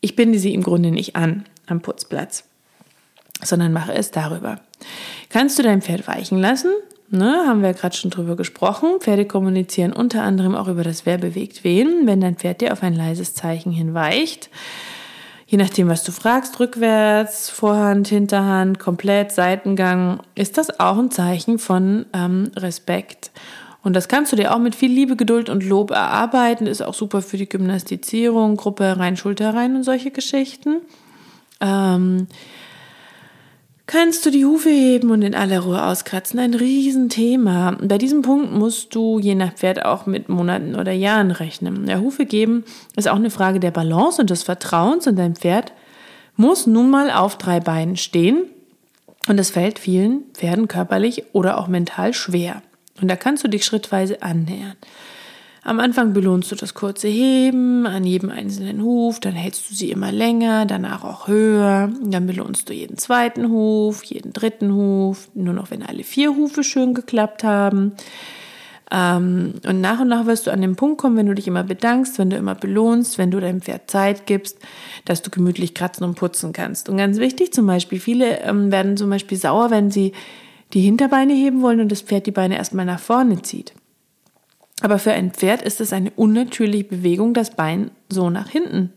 Ich 0.00 0.16
binde 0.16 0.38
sie 0.38 0.54
im 0.54 0.62
Grunde 0.62 0.90
nicht 0.90 1.14
an 1.14 1.44
am 1.66 1.80
Putzplatz, 1.80 2.44
sondern 3.40 3.72
mache 3.72 3.94
es 3.94 4.10
darüber. 4.10 4.60
Kannst 5.28 5.58
du 5.58 5.62
dein 5.62 5.82
Pferd 5.82 6.08
weichen 6.08 6.38
lassen? 6.38 6.72
Ne, 7.12 7.44
haben 7.44 7.62
wir 7.62 7.72
gerade 7.72 7.96
schon 7.96 8.10
drüber 8.10 8.36
gesprochen. 8.36 9.00
Pferde 9.00 9.24
kommunizieren 9.24 9.92
unter 9.92 10.22
anderem 10.22 10.54
auch 10.54 10.68
über 10.68 10.84
das 10.84 11.06
Wer 11.06 11.18
bewegt 11.18 11.64
wen. 11.64 12.06
Wenn 12.06 12.20
dein 12.20 12.36
Pferd 12.36 12.60
dir 12.60 12.72
auf 12.72 12.84
ein 12.84 12.94
leises 12.94 13.34
Zeichen 13.34 13.72
hinweicht, 13.72 14.48
je 15.48 15.58
nachdem, 15.58 15.88
was 15.88 16.04
du 16.04 16.12
fragst, 16.12 16.60
rückwärts, 16.60 17.50
Vorhand, 17.50 18.06
Hinterhand, 18.06 18.78
komplett, 18.78 19.32
Seitengang, 19.32 20.20
ist 20.36 20.56
das 20.56 20.78
auch 20.78 20.98
ein 20.98 21.10
Zeichen 21.10 21.58
von 21.58 22.06
ähm, 22.12 22.52
Respekt. 22.54 23.32
Und 23.82 23.94
das 23.94 24.06
kannst 24.06 24.30
du 24.30 24.36
dir 24.36 24.54
auch 24.54 24.60
mit 24.60 24.76
viel 24.76 24.92
Liebe, 24.92 25.16
Geduld 25.16 25.48
und 25.48 25.64
Lob 25.64 25.90
erarbeiten. 25.90 26.68
Ist 26.68 26.82
auch 26.82 26.94
super 26.94 27.22
für 27.22 27.38
die 27.38 27.48
Gymnastizierung, 27.48 28.56
Gruppe 28.56 29.00
rein, 29.00 29.16
Schulter 29.16 29.52
rein 29.52 29.74
und 29.74 29.82
solche 29.82 30.12
Geschichten. 30.12 30.76
Ähm, 31.60 32.28
kannst 33.90 34.24
du 34.24 34.30
die 34.30 34.44
Hufe 34.44 34.70
heben 34.70 35.10
und 35.10 35.22
in 35.22 35.34
aller 35.34 35.58
Ruhe 35.58 35.84
auskratzen. 35.84 36.38
Ein 36.38 36.54
Riesenthema. 36.54 37.76
Bei 37.82 37.98
diesem 37.98 38.22
Punkt 38.22 38.52
musst 38.52 38.94
du 38.94 39.18
je 39.18 39.34
nach 39.34 39.54
Pferd 39.54 39.84
auch 39.84 40.06
mit 40.06 40.28
Monaten 40.28 40.76
oder 40.76 40.92
Jahren 40.92 41.32
rechnen. 41.32 41.86
Der 41.86 42.00
Hufe 42.00 42.24
geben 42.24 42.64
ist 42.94 43.08
auch 43.08 43.16
eine 43.16 43.30
Frage 43.30 43.58
der 43.58 43.72
Balance 43.72 44.20
und 44.20 44.30
des 44.30 44.44
Vertrauens 44.44 45.08
und 45.08 45.16
dein 45.16 45.34
Pferd 45.34 45.72
muss 46.36 46.68
nun 46.68 46.88
mal 46.88 47.10
auf 47.10 47.36
drei 47.36 47.58
Beinen 47.58 47.96
stehen 47.96 48.44
und 49.26 49.36
das 49.36 49.50
fällt 49.50 49.80
vielen 49.80 50.22
Pferden 50.34 50.68
körperlich 50.68 51.24
oder 51.32 51.58
auch 51.58 51.66
mental 51.66 52.14
schwer. 52.14 52.62
Und 53.02 53.08
da 53.08 53.16
kannst 53.16 53.42
du 53.42 53.48
dich 53.48 53.64
schrittweise 53.64 54.22
annähern. 54.22 54.76
Am 55.62 55.78
Anfang 55.78 56.14
belohnst 56.14 56.50
du 56.50 56.56
das 56.56 56.72
kurze 56.72 57.08
Heben 57.08 57.86
an 57.86 58.04
jedem 58.04 58.30
einzelnen 58.30 58.82
Huf, 58.82 59.20
dann 59.20 59.34
hältst 59.34 59.70
du 59.70 59.74
sie 59.74 59.90
immer 59.90 60.10
länger, 60.10 60.64
danach 60.64 61.04
auch 61.04 61.28
höher, 61.28 61.90
dann 62.02 62.26
belohnst 62.26 62.68
du 62.68 62.72
jeden 62.72 62.96
zweiten 62.96 63.50
Huf, 63.50 64.02
jeden 64.04 64.32
dritten 64.32 64.74
Huf, 64.74 65.28
nur 65.34 65.52
noch 65.52 65.70
wenn 65.70 65.82
alle 65.82 66.02
vier 66.02 66.34
Hufe 66.34 66.64
schön 66.64 66.94
geklappt 66.94 67.44
haben. 67.44 67.92
Ähm, 68.90 69.54
und 69.66 69.82
nach 69.82 70.00
und 70.00 70.08
nach 70.08 70.24
wirst 70.24 70.46
du 70.46 70.50
an 70.50 70.62
den 70.62 70.76
Punkt 70.76 70.98
kommen, 70.98 71.18
wenn 71.18 71.26
du 71.26 71.34
dich 71.34 71.46
immer 71.46 71.62
bedankst, 71.62 72.18
wenn 72.18 72.30
du 72.30 72.36
immer 72.36 72.54
belohnst, 72.54 73.18
wenn 73.18 73.30
du 73.30 73.38
deinem 73.38 73.60
Pferd 73.60 73.90
Zeit 73.90 74.26
gibst, 74.26 74.58
dass 75.04 75.20
du 75.20 75.30
gemütlich 75.30 75.74
kratzen 75.74 76.04
und 76.04 76.14
putzen 76.14 76.54
kannst. 76.54 76.88
Und 76.88 76.96
ganz 76.96 77.18
wichtig 77.18 77.52
zum 77.52 77.66
Beispiel, 77.66 78.00
viele 78.00 78.40
ähm, 78.40 78.72
werden 78.72 78.96
zum 78.96 79.10
Beispiel 79.10 79.36
sauer, 79.36 79.70
wenn 79.70 79.90
sie 79.90 80.12
die 80.72 80.80
Hinterbeine 80.80 81.34
heben 81.34 81.60
wollen 81.60 81.80
und 81.80 81.92
das 81.92 82.00
Pferd 82.00 82.26
die 82.26 82.32
Beine 82.32 82.56
erstmal 82.56 82.86
nach 82.86 83.00
vorne 83.00 83.42
zieht. 83.42 83.74
Aber 84.80 84.98
für 84.98 85.12
ein 85.12 85.32
Pferd 85.32 85.62
ist 85.62 85.80
es 85.80 85.92
eine 85.92 86.10
unnatürliche 86.12 86.84
Bewegung, 86.84 87.34
das 87.34 87.50
Bein 87.50 87.90
so 88.08 88.30
nach 88.30 88.48
hinten 88.48 88.92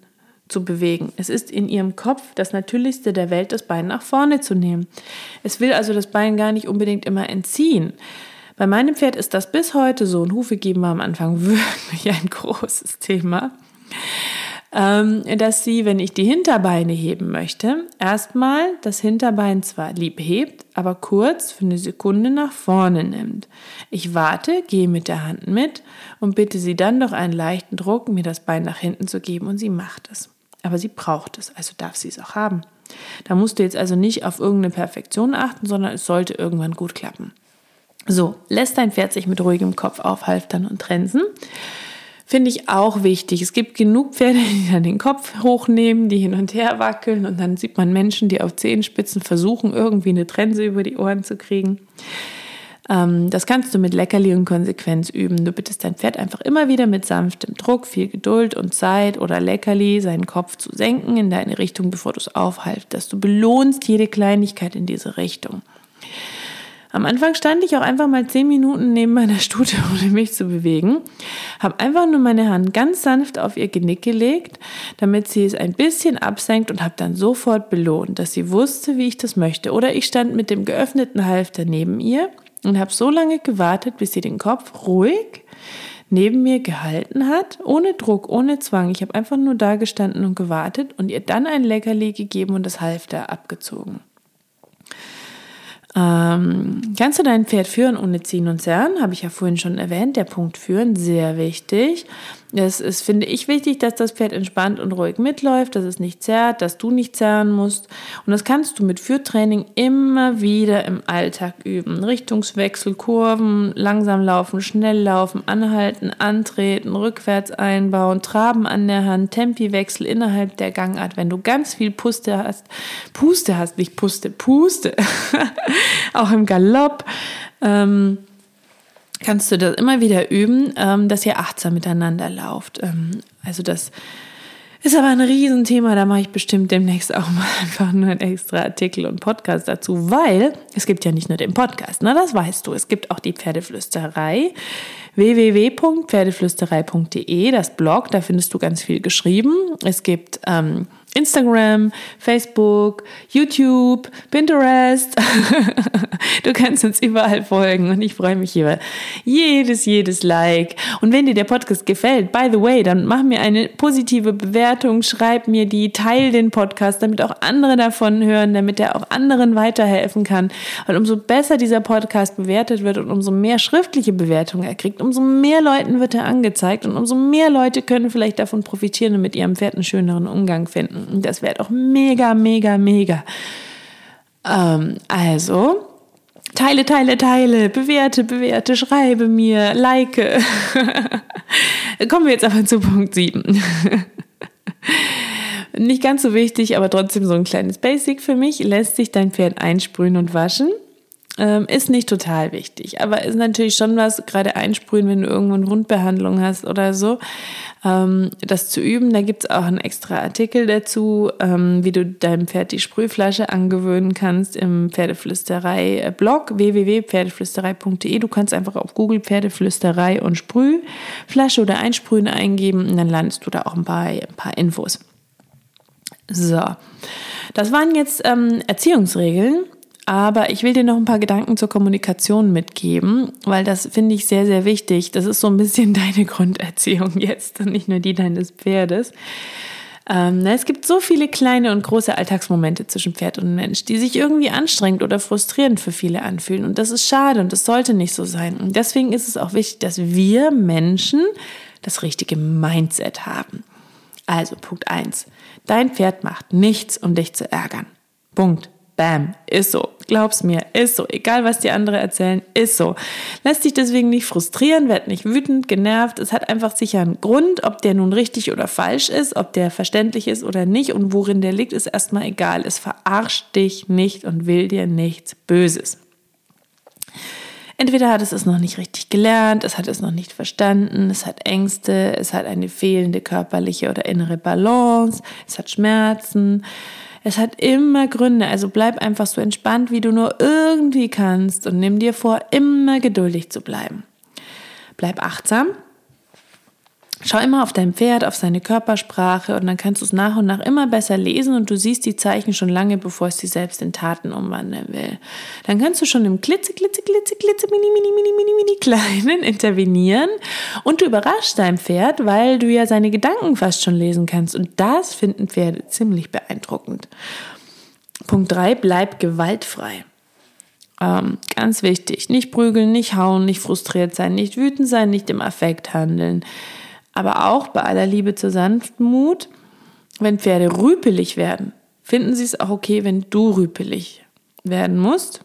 zu 0.47 0.63
bewegen. 0.63 1.11
Es 1.17 1.29
ist 1.29 1.51
in 1.51 1.67
ihrem 1.67 1.95
Kopf 1.95 2.21
das 2.35 2.53
Natürlichste 2.53 3.13
der 3.13 3.29
Welt, 3.29 3.51
das 3.51 3.63
Bein 3.63 3.87
nach 3.87 4.01
vorne 4.01 4.41
zu 4.41 4.55
nehmen. 4.55 4.87
Es 5.41 5.59
will 5.59 5.73
also 5.73 5.93
das 5.93 6.07
Bein 6.07 6.37
gar 6.37 6.51
nicht 6.51 6.67
unbedingt 6.67 7.05
immer 7.05 7.29
entziehen. 7.29 7.93
Bei 8.55 8.67
meinem 8.67 8.95
Pferd 8.95 9.15
ist 9.15 9.33
das 9.33 9.51
bis 9.51 9.73
heute 9.73 10.05
so. 10.05 10.21
Und 10.21 10.33
Hufe 10.33 10.57
geben 10.57 10.81
war 10.81 10.91
am 10.91 11.01
Anfang 11.01 11.41
wirklich 11.45 12.09
ein 12.09 12.29
großes 12.29 12.99
Thema. 12.99 13.51
Ähm, 14.75 15.21
dass 15.37 15.63
sie, 15.63 15.85
wenn 15.85 15.99
ich 15.99 16.13
die 16.13 16.23
Hinterbeine 16.23 16.93
heben 16.93 17.29
möchte, 17.29 17.85
erstmal 17.99 18.65
das 18.81 18.99
Hinterbein 18.99 19.61
zwar 19.61 19.93
lieb 19.93 20.19
hebt, 20.19 20.65
aber 20.73 20.95
kurz 20.95 21.51
für 21.51 21.65
eine 21.65 21.77
Sekunde 21.77 22.31
nach 22.31 22.51
vorne 22.51 23.03
nimmt. 23.03 23.47
Ich 23.91 24.15
warte, 24.15 24.63
gehe 24.67 24.87
mit 24.87 25.07
der 25.07 25.27
Hand 25.27 25.45
mit 25.45 25.83
und 26.19 26.33
bitte 26.33 26.57
sie 26.57 26.75
dann 26.75 26.99
durch 26.99 27.13
einen 27.13 27.33
leichten 27.33 27.75
Druck, 27.75 28.09
mir 28.09 28.23
das 28.23 28.39
Bein 28.39 28.63
nach 28.63 28.77
hinten 28.77 29.07
zu 29.07 29.19
geben 29.19 29.45
und 29.45 29.59
sie 29.59 29.69
macht 29.69 30.09
es. 30.11 30.29
Aber 30.63 30.79
sie 30.79 30.87
braucht 30.87 31.37
es, 31.37 31.55
also 31.55 31.73
darf 31.77 31.95
sie 31.95 32.07
es 32.07 32.17
auch 32.17 32.33
haben. 32.33 32.61
Da 33.25 33.35
musst 33.35 33.59
du 33.59 33.63
jetzt 33.63 33.75
also 33.75 33.95
nicht 33.95 34.25
auf 34.25 34.39
irgendeine 34.39 34.73
Perfektion 34.73 35.35
achten, 35.35 35.67
sondern 35.67 35.93
es 35.93 36.05
sollte 36.05 36.33
irgendwann 36.33 36.73
gut 36.73 36.95
klappen. 36.95 37.31
So, 38.07 38.35
lässt 38.49 38.77
dein 38.77 38.91
Pferd 38.91 39.13
sich 39.13 39.27
mit 39.27 39.39
ruhigem 39.39 39.75
Kopf 39.75 39.99
aufhalftern 39.99 40.65
und 40.65 40.81
trensen. 40.81 41.21
Finde 42.25 42.49
ich 42.49 42.69
auch 42.69 43.03
wichtig. 43.03 43.41
Es 43.41 43.53
gibt 43.53 43.75
genug 43.75 44.15
Pferde, 44.15 44.39
die 44.39 44.71
dann 44.71 44.83
den 44.83 44.97
Kopf 44.97 45.43
hochnehmen, 45.43 46.09
die 46.09 46.19
hin 46.19 46.33
und 46.33 46.53
her 46.53 46.79
wackeln 46.79 47.25
und 47.25 47.39
dann 47.39 47.57
sieht 47.57 47.77
man 47.77 47.91
Menschen, 47.91 48.29
die 48.29 48.41
auf 48.41 48.55
Zehenspitzen 48.55 49.21
versuchen, 49.21 49.73
irgendwie 49.73 50.09
eine 50.09 50.25
Trense 50.25 50.63
über 50.63 50.83
die 50.83 50.97
Ohren 50.97 51.23
zu 51.23 51.35
kriegen. 51.35 51.79
Ähm, 52.89 53.29
das 53.29 53.45
kannst 53.45 53.73
du 53.73 53.79
mit 53.79 53.93
Leckerli 53.93 54.33
und 54.33 54.45
Konsequenz 54.45 55.09
üben. 55.09 55.45
Du 55.45 55.51
bittest 55.51 55.83
dein 55.83 55.95
Pferd 55.95 56.17
einfach 56.17 56.41
immer 56.41 56.67
wieder 56.67 56.87
mit 56.87 57.05
sanftem 57.05 57.55
Druck, 57.55 57.87
viel 57.87 58.07
Geduld 58.07 58.55
und 58.55 58.73
Zeit 58.73 59.17
oder 59.17 59.39
Leckerli 59.39 60.01
seinen 60.01 60.25
Kopf 60.25 60.57
zu 60.57 60.69
senken 60.73 61.17
in 61.17 61.29
deine 61.29 61.59
Richtung, 61.59 61.91
bevor 61.91 62.13
du 62.13 62.19
es 62.19 62.33
aufhaltest. 62.35 63.13
Du 63.13 63.19
belohnst 63.19 63.87
jede 63.87 64.07
Kleinigkeit 64.07 64.75
in 64.75 64.85
diese 64.85 65.17
Richtung. 65.17 65.61
Am 66.95 67.07
Anfang 67.07 67.33
stand 67.33 67.63
ich 67.63 67.75
auch 67.75 67.81
einfach 67.81 68.07
mal 68.07 68.27
zehn 68.27 68.47
Minuten 68.47 68.93
neben 68.93 69.13
meiner 69.13 69.39
Stute, 69.39 69.77
ohne 69.91 70.09
mich 70.11 70.35
zu 70.35 70.45
bewegen. 70.45 71.01
Habe 71.59 71.79
einfach 71.79 72.05
nur 72.05 72.19
meine 72.19 72.49
Hand 72.49 72.71
ganz 72.71 73.01
sanft 73.01 73.39
auf 73.39 73.57
ihr 73.57 73.67
Genick 73.67 74.03
gelegt, 74.03 74.59
damit 74.97 75.27
sie 75.27 75.43
es 75.43 75.55
ein 75.55 75.73
bisschen 75.73 76.19
absenkt 76.19 76.69
und 76.69 76.83
habe 76.83 76.93
dann 76.95 77.15
sofort 77.15 77.71
belohnt, 77.71 78.19
dass 78.19 78.33
sie 78.33 78.51
wusste, 78.51 78.95
wie 78.95 79.07
ich 79.07 79.17
das 79.17 79.35
möchte. 79.35 79.71
Oder 79.71 79.95
ich 79.95 80.05
stand 80.05 80.35
mit 80.35 80.51
dem 80.51 80.65
geöffneten 80.65 81.25
Halfter 81.25 81.65
neben 81.65 81.99
ihr 81.99 82.29
und 82.63 82.77
habe 82.77 82.93
so 82.93 83.09
lange 83.09 83.39
gewartet, 83.39 83.97
bis 83.97 84.11
sie 84.11 84.21
den 84.21 84.37
Kopf 84.37 84.85
ruhig 84.85 85.41
neben 86.11 86.43
mir 86.43 86.59
gehalten 86.59 87.27
hat, 87.27 87.57
ohne 87.63 87.95
Druck, 87.95 88.29
ohne 88.29 88.59
Zwang. 88.59 88.91
Ich 88.91 89.01
habe 89.01 89.15
einfach 89.15 89.37
nur 89.37 89.55
da 89.55 89.77
gestanden 89.77 90.25
und 90.25 90.35
gewartet 90.35 90.93
und 90.99 91.09
ihr 91.09 91.21
dann 91.21 91.47
ein 91.47 91.63
Leckerli 91.63 92.13
gegeben 92.13 92.53
und 92.53 92.67
das 92.67 92.81
Halfter 92.81 93.31
abgezogen. 93.31 94.01
Ähm, 95.95 96.81
kannst 96.97 97.19
du 97.19 97.23
dein 97.23 97.45
Pferd 97.45 97.67
führen 97.67 97.97
ohne 97.97 98.23
Ziehen 98.23 98.47
und 98.47 98.61
Zerren? 98.61 99.01
Habe 99.01 99.13
ich 99.13 99.21
ja 99.21 99.29
vorhin 99.29 99.57
schon 99.57 99.77
erwähnt. 99.77 100.17
Der 100.17 100.23
Punkt 100.23 100.57
führen, 100.57 100.95
sehr 100.95 101.37
wichtig. 101.37 102.05
Es 102.55 102.79
ist, 102.79 103.01
finde 103.01 103.25
ich, 103.25 103.47
wichtig, 103.47 103.79
dass 103.79 103.95
das 103.95 104.11
Pferd 104.11 104.31
entspannt 104.31 104.79
und 104.79 104.91
ruhig 104.91 105.17
mitläuft, 105.17 105.75
dass 105.75 105.83
es 105.85 105.99
nicht 105.99 106.21
zerrt, 106.21 106.61
dass 106.61 106.77
du 106.77 106.91
nicht 106.91 107.15
zerren 107.15 107.51
musst. 107.51 107.87
Und 108.25 108.31
das 108.31 108.43
kannst 108.43 108.77
du 108.77 108.85
mit 108.85 108.99
Führtraining 108.99 109.65
immer 109.73 110.39
wieder 110.39 110.85
im 110.85 111.01
Alltag 111.07 111.55
üben. 111.63 112.03
Richtungswechsel, 112.03 112.93
Kurven, 112.93 113.71
langsam 113.75 114.21
laufen, 114.21 114.61
schnell 114.61 115.01
laufen, 115.01 115.41
anhalten, 115.47 116.11
antreten, 116.19 116.95
rückwärts 116.95 117.49
einbauen, 117.49 118.21
Traben 118.21 118.67
an 118.67 118.87
der 118.87 119.05
Hand, 119.05 119.31
Tempiwechsel 119.31 120.05
innerhalb 120.05 120.55
der 120.57 120.71
Gangart. 120.71 121.17
Wenn 121.17 121.31
du 121.31 121.39
ganz 121.41 121.73
viel 121.73 121.89
Puste 121.89 122.37
hast, 122.37 122.67
Puste 123.13 123.57
hast, 123.57 123.79
nicht 123.79 123.95
Puste, 123.95 124.29
Puste, 124.29 124.95
auch 126.13 126.31
im 126.31 126.45
Galopp. 126.45 127.03
Ähm, 127.61 128.19
kannst 129.19 129.51
du 129.51 129.57
das 129.57 129.75
immer 129.75 130.01
wieder 130.01 130.31
üben, 130.31 130.73
ähm, 130.77 131.07
dass 131.07 131.25
ihr 131.25 131.39
achtsam 131.39 131.73
miteinander 131.73 132.29
lauft. 132.29 132.79
Ähm, 132.81 133.21
also 133.43 133.63
das 133.63 133.91
ist 134.83 134.95
aber 134.97 135.07
ein 135.07 135.21
Riesenthema, 135.21 135.95
da 135.95 136.05
mache 136.05 136.19
ich 136.21 136.29
bestimmt 136.29 136.69
demnächst 136.69 137.15
auch 137.15 137.31
mal 137.31 137.47
einfach 137.61 137.93
nur 137.93 138.09
einen 138.09 138.19
extra 138.19 138.63
Artikel 138.63 139.05
und 139.05 139.21
Podcast 139.21 139.65
dazu, 139.67 140.11
weil 140.11 140.53
es 140.75 140.85
gibt 140.85 141.05
ja 141.05 141.13
nicht 141.13 141.29
nur 141.29 141.37
den 141.37 141.53
Podcast, 141.53 142.03
na, 142.03 142.13
das 142.13 142.33
weißt 142.33 142.67
du, 142.67 142.73
es 142.73 142.89
gibt 142.89 143.09
auch 143.09 143.19
die 143.19 143.31
Pferdeflüsterei 143.33 144.53
www.pferdeflüsterei.de, 145.15 147.51
das 147.51 147.77
Blog, 147.77 148.11
da 148.11 148.19
findest 148.21 148.53
du 148.53 148.59
ganz 148.59 148.83
viel 148.83 148.99
geschrieben. 148.99 149.53
Es 149.83 150.03
gibt 150.03 150.41
ähm, 150.47 150.87
Instagram, 151.15 151.91
Facebook, 152.17 153.03
YouTube, 153.29 154.09
Pinterest. 154.31 155.15
du 156.43 156.53
kannst 156.53 156.83
uns 156.83 156.99
überall 157.01 157.43
folgen 157.43 157.89
und 157.89 158.01
ich 158.01 158.15
freue 158.15 158.35
mich 158.35 158.55
über 158.57 158.79
jedes, 159.23 159.85
jedes 159.85 160.23
Like. 160.23 160.75
Und 161.01 161.13
wenn 161.13 161.25
dir 161.25 161.33
der 161.33 161.43
Podcast 161.43 161.85
gefällt, 161.85 162.31
by 162.31 162.49
the 162.51 162.59
way, 162.59 162.81
dann 162.83 163.05
mach 163.05 163.23
mir 163.23 163.41
eine 163.41 163.69
positive 163.69 164.33
Bewertung, 164.33 165.03
schreib 165.03 165.47
mir 165.47 165.67
die, 165.67 165.91
teil 165.91 166.31
den 166.31 166.49
Podcast, 166.49 167.03
damit 167.03 167.21
auch 167.21 167.35
andere 167.41 167.77
davon 167.77 168.23
hören, 168.23 168.53
damit 168.53 168.79
er 168.79 168.95
auch 168.95 169.09
anderen 169.09 169.55
weiterhelfen 169.55 170.23
kann. 170.23 170.49
Weil 170.87 170.97
umso 170.97 171.17
besser 171.17 171.57
dieser 171.57 171.81
Podcast 171.81 172.37
bewertet 172.37 172.83
wird 172.83 172.97
und 172.97 173.11
umso 173.11 173.31
mehr 173.31 173.59
schriftliche 173.59 174.13
Bewertungen 174.13 174.63
er 174.63 174.75
kriegt, 174.75 175.01
umso 175.01 175.21
mehr 175.21 175.61
Leuten 175.61 175.99
wird 175.99 176.15
er 176.15 176.25
angezeigt 176.25 176.85
und 176.85 176.97
umso 176.97 177.15
mehr 177.15 177.49
Leute 177.49 177.81
können 177.81 178.09
vielleicht 178.09 178.39
davon 178.39 178.63
profitieren 178.63 179.15
und 179.15 179.21
mit 179.21 179.35
ihrem 179.35 179.55
Pferd 179.55 179.75
einen 179.75 179.83
schöneren 179.83 180.27
Umgang 180.27 180.67
finden. 180.67 181.02
Das 181.11 181.41
wäre 181.41 181.55
doch 181.55 181.69
mega, 181.69 182.33
mega, 182.33 182.77
mega. 182.77 183.23
Ähm, 184.45 184.97
also, 185.07 185.87
teile, 186.55 186.85
teile, 186.85 187.17
teile, 187.17 187.69
bewerte, 187.69 188.23
bewerte, 188.23 188.75
schreibe 188.75 189.27
mir, 189.27 189.73
like. 189.73 190.15
Kommen 192.09 192.25
wir 192.25 192.33
jetzt 192.33 192.45
aber 192.45 192.65
zu 192.65 192.79
Punkt 192.79 193.13
7. 193.13 193.43
Nicht 195.77 196.03
ganz 196.03 196.21
so 196.21 196.33
wichtig, 196.33 196.77
aber 196.77 196.89
trotzdem 196.89 197.25
so 197.25 197.33
ein 197.33 197.45
kleines 197.45 197.77
Basic 197.77 198.21
für 198.21 198.35
mich. 198.35 198.59
Lässt 198.59 198.95
sich 198.95 199.11
dein 199.11 199.31
Pferd 199.31 199.61
einsprühen 199.61 200.17
und 200.17 200.33
waschen? 200.33 200.69
Ähm, 201.39 201.65
ist 201.67 201.89
nicht 201.89 202.07
total 202.07 202.51
wichtig, 202.51 203.01
aber 203.01 203.23
ist 203.23 203.35
natürlich 203.35 203.73
schon 203.73 203.95
was, 203.95 204.23
gerade 204.27 204.55
einsprühen, 204.55 205.07
wenn 205.07 205.23
du 205.23 205.27
irgendwo 205.27 205.55
eine 205.55 205.67
Wundbehandlung 205.67 206.39
hast 206.39 206.63
oder 206.63 206.93
so, 206.93 207.17
ähm, 207.83 208.29
das 208.39 208.69
zu 208.69 208.81
üben. 208.81 209.11
Da 209.11 209.23
gibt's 209.23 209.49
auch 209.49 209.63
einen 209.63 209.79
extra 209.79 210.19
Artikel 210.19 210.67
dazu, 210.67 211.31
ähm, 211.39 211.83
wie 211.83 211.91
du 211.91 212.05
deinem 212.05 212.45
Pferd 212.45 212.71
die 212.71 212.79
Sprühflasche 212.79 213.49
angewöhnen 213.49 214.13
kannst 214.13 214.55
im 214.55 214.91
Pferdeflüsterei-Blog 214.91 216.55
www.pferdeflüsterei.de. 216.55 218.19
Du 218.19 218.27
kannst 218.27 218.53
einfach 218.53 218.75
auf 218.75 218.93
Google 218.93 219.19
Pferdeflüsterei 219.19 220.21
und 220.21 220.35
Sprühflasche 220.35 221.61
oder 221.61 221.79
Einsprühen 221.79 222.27
eingeben 222.27 222.87
und 222.91 222.95
dann 222.95 223.09
landest 223.09 223.43
du 223.43 223.49
da 223.49 223.63
auch 223.63 223.73
ein 223.73 223.85
paar, 223.85 224.05
ein 224.05 224.35
paar 224.37 224.55
Infos. 224.55 224.99
So, 226.31 226.63
das 227.55 227.71
waren 227.71 227.95
jetzt 227.95 228.21
ähm, 228.23 228.61
Erziehungsregeln. 228.67 229.65
Aber 230.05 230.49
ich 230.49 230.63
will 230.63 230.73
dir 230.73 230.83
noch 230.83 230.97
ein 230.97 231.05
paar 231.05 231.19
Gedanken 231.19 231.55
zur 231.55 231.69
Kommunikation 231.69 232.51
mitgeben, 232.51 233.31
weil 233.45 233.63
das 233.63 233.87
finde 233.91 234.15
ich 234.15 234.27
sehr, 234.27 234.45
sehr 234.45 234.65
wichtig. 234.65 235.11
Das 235.11 235.25
ist 235.25 235.39
so 235.39 235.47
ein 235.47 235.57
bisschen 235.57 235.93
deine 235.93 236.25
Grunderziehung 236.25 237.19
jetzt 237.19 237.59
und 237.59 237.71
nicht 237.71 237.87
nur 237.87 237.99
die 237.99 238.13
deines 238.13 238.51
Pferdes. 238.51 239.13
Ähm, 240.09 240.45
es 240.45 240.65
gibt 240.65 240.85
so 240.85 240.99
viele 240.99 241.29
kleine 241.29 241.71
und 241.71 241.83
große 241.83 242.17
Alltagsmomente 242.17 242.87
zwischen 242.87 243.13
Pferd 243.13 243.37
und 243.37 243.55
Mensch, 243.55 243.85
die 243.85 243.97
sich 243.97 244.17
irgendwie 244.17 244.49
anstrengend 244.49 245.01
oder 245.01 245.19
frustrierend 245.19 245.79
für 245.79 245.93
viele 245.93 246.23
anfühlen. 246.23 246.65
Und 246.65 246.77
das 246.77 246.91
ist 246.91 247.07
schade 247.07 247.39
und 247.39 247.53
das 247.53 247.63
sollte 247.63 247.93
nicht 247.93 248.13
so 248.13 248.25
sein. 248.25 248.57
Und 248.57 248.75
deswegen 248.75 249.13
ist 249.13 249.29
es 249.29 249.37
auch 249.37 249.53
wichtig, 249.53 249.79
dass 249.79 249.97
wir 249.99 250.51
Menschen 250.51 251.21
das 251.81 252.01
richtige 252.01 252.35
Mindset 252.35 253.25
haben. 253.25 253.63
Also 254.25 254.57
Punkt 254.59 254.89
eins: 254.89 255.25
Dein 255.65 255.91
Pferd 255.91 256.25
macht 256.25 256.51
nichts, 256.51 256.97
um 256.97 257.15
dich 257.15 257.33
zu 257.33 257.49
ärgern. 257.49 257.85
Punkt. 258.35 258.69
Bam, 258.95 259.33
ist 259.47 259.71
so. 259.71 259.89
Glaub's 260.07 260.43
mir, 260.43 260.65
ist 260.73 260.95
so. 260.95 261.07
Egal, 261.07 261.43
was 261.43 261.59
die 261.59 261.71
anderen 261.71 261.99
erzählen, 261.99 262.41
ist 262.53 262.77
so. 262.77 262.95
Lass 263.43 263.61
dich 263.61 263.73
deswegen 263.73 264.09
nicht 264.09 264.25
frustrieren, 264.25 264.89
werd 264.89 265.07
nicht 265.07 265.25
wütend, 265.25 265.67
genervt. 265.67 266.19
Es 266.19 266.31
hat 266.31 266.49
einfach 266.49 266.75
sicher 266.75 267.01
einen 267.01 267.21
Grund, 267.21 267.63
ob 267.63 267.81
der 267.81 267.93
nun 267.93 268.13
richtig 268.13 268.51
oder 268.51 268.67
falsch 268.67 269.09
ist, 269.09 269.35
ob 269.35 269.53
der 269.53 269.71
verständlich 269.71 270.27
ist 270.27 270.43
oder 270.43 270.65
nicht 270.65 270.93
und 270.93 271.13
worin 271.13 271.41
der 271.41 271.53
liegt, 271.53 271.73
ist 271.73 271.87
erstmal 271.87 272.23
egal. 272.23 272.63
Es 272.65 272.79
verarscht 272.79 273.55
dich 273.55 273.87
nicht 273.89 274.25
und 274.25 274.45
will 274.45 274.67
dir 274.67 274.87
nichts 274.87 275.35
Böses. 275.35 275.97
Entweder 277.77 278.11
hat 278.11 278.21
es 278.21 278.31
es 278.31 278.45
noch 278.45 278.59
nicht 278.59 278.77
richtig 278.77 279.09
gelernt, 279.09 279.63
es 279.63 279.77
hat 279.77 279.87
es 279.87 279.99
noch 279.99 280.11
nicht 280.11 280.31
verstanden, 280.31 281.09
es 281.09 281.25
hat 281.25 281.47
Ängste, 281.47 282.15
es 282.17 282.31
hat 282.31 282.45
eine 282.45 282.69
fehlende 282.69 283.19
körperliche 283.19 283.89
oder 283.89 284.05
innere 284.05 284.37
Balance, 284.37 285.23
es 285.47 285.57
hat 285.57 285.69
Schmerzen, 285.69 286.63
es 287.23 287.37
hat 287.37 287.61
immer 287.61 288.07
Gründe, 288.07 288.47
also 288.47 288.69
bleib 288.69 288.99
einfach 288.99 289.27
so 289.27 289.39
entspannt, 289.39 289.91
wie 289.91 290.01
du 290.01 290.11
nur 290.11 290.35
irgendwie 290.39 291.09
kannst 291.09 291.65
und 291.67 291.79
nimm 291.79 291.99
dir 291.99 292.13
vor, 292.13 292.39
immer 292.51 292.99
geduldig 292.99 293.49
zu 293.49 293.61
bleiben. 293.61 294.03
Bleib 294.97 295.23
achtsam 295.23 295.67
Schau 297.25 297.39
immer 297.39 297.63
auf 297.63 297.71
dein 297.71 297.93
Pferd, 297.93 298.25
auf 298.25 298.35
seine 298.35 298.59
Körpersprache 298.59 299.55
und 299.55 299.65
dann 299.65 299.77
kannst 299.77 300.01
du 300.01 300.05
es 300.05 300.11
nach 300.11 300.35
und 300.35 300.45
nach 300.45 300.59
immer 300.59 300.87
besser 300.87 301.17
lesen 301.17 301.55
und 301.55 301.69
du 301.69 301.77
siehst 301.77 302.05
die 302.05 302.17
Zeichen 302.17 302.53
schon 302.53 302.67
lange, 302.67 302.97
bevor 302.97 303.27
es 303.27 303.37
sie 303.37 303.47
selbst 303.47 303.81
in 303.81 303.93
Taten 303.93 304.33
umwandeln 304.33 304.87
will. 304.89 305.17
Dann 305.65 305.79
kannst 305.79 306.01
du 306.01 306.05
schon 306.05 306.25
im 306.25 306.41
klitze, 306.41 306.73
klitze, 306.73 307.01
klitze, 307.01 307.35
klitze, 307.35 307.67
mini, 307.71 307.87
mini, 307.93 308.11
mini, 308.13 308.33
mini, 308.35 308.51
mini 308.57 308.77
kleinen 308.79 309.43
intervenieren 309.43 310.29
und 310.83 311.01
du 311.01 311.05
überraschst 311.05 311.57
dein 311.57 311.77
Pferd, 311.77 312.25
weil 312.25 312.59
du 312.59 312.67
ja 312.67 312.85
seine 312.85 313.09
Gedanken 313.09 313.55
fast 313.55 313.83
schon 313.83 313.95
lesen 313.95 314.25
kannst 314.25 314.53
und 314.55 314.71
das 314.75 315.13
finden 315.13 315.47
Pferde 315.47 315.87
ziemlich 315.87 316.29
beeindruckend. 316.29 317.07
Punkt 318.27 318.51
3, 318.51 318.75
bleib 318.75 319.19
gewaltfrei. 319.19 320.03
Ähm, 320.99 321.37
ganz 321.55 321.83
wichtig, 321.83 322.29
nicht 322.29 322.51
prügeln, 322.51 322.91
nicht 322.91 323.15
hauen, 323.15 323.45
nicht 323.45 323.59
frustriert 323.59 324.13
sein, 324.13 324.35
nicht 324.35 324.57
wütend 324.57 324.89
sein, 324.89 325.09
nicht 325.09 325.29
im 325.29 325.41
Affekt 325.41 325.93
handeln 325.93 326.43
aber 327.13 327.47
auch 327.47 327.69
bei 327.69 327.81
aller 327.81 328.05
Liebe 328.05 328.35
zur 328.35 328.51
Sanftmut, 328.51 329.49
wenn 330.19 330.39
Pferde 330.39 330.77
rüpelig 330.77 331.37
werden, 331.37 331.73
finden 332.01 332.35
sie 332.35 332.43
es 332.43 332.59
auch 332.59 332.69
okay, 332.69 333.03
wenn 333.03 333.25
du 333.29 333.51
rüpelig 333.51 334.25
werden 334.63 334.97
musst. 334.97 335.41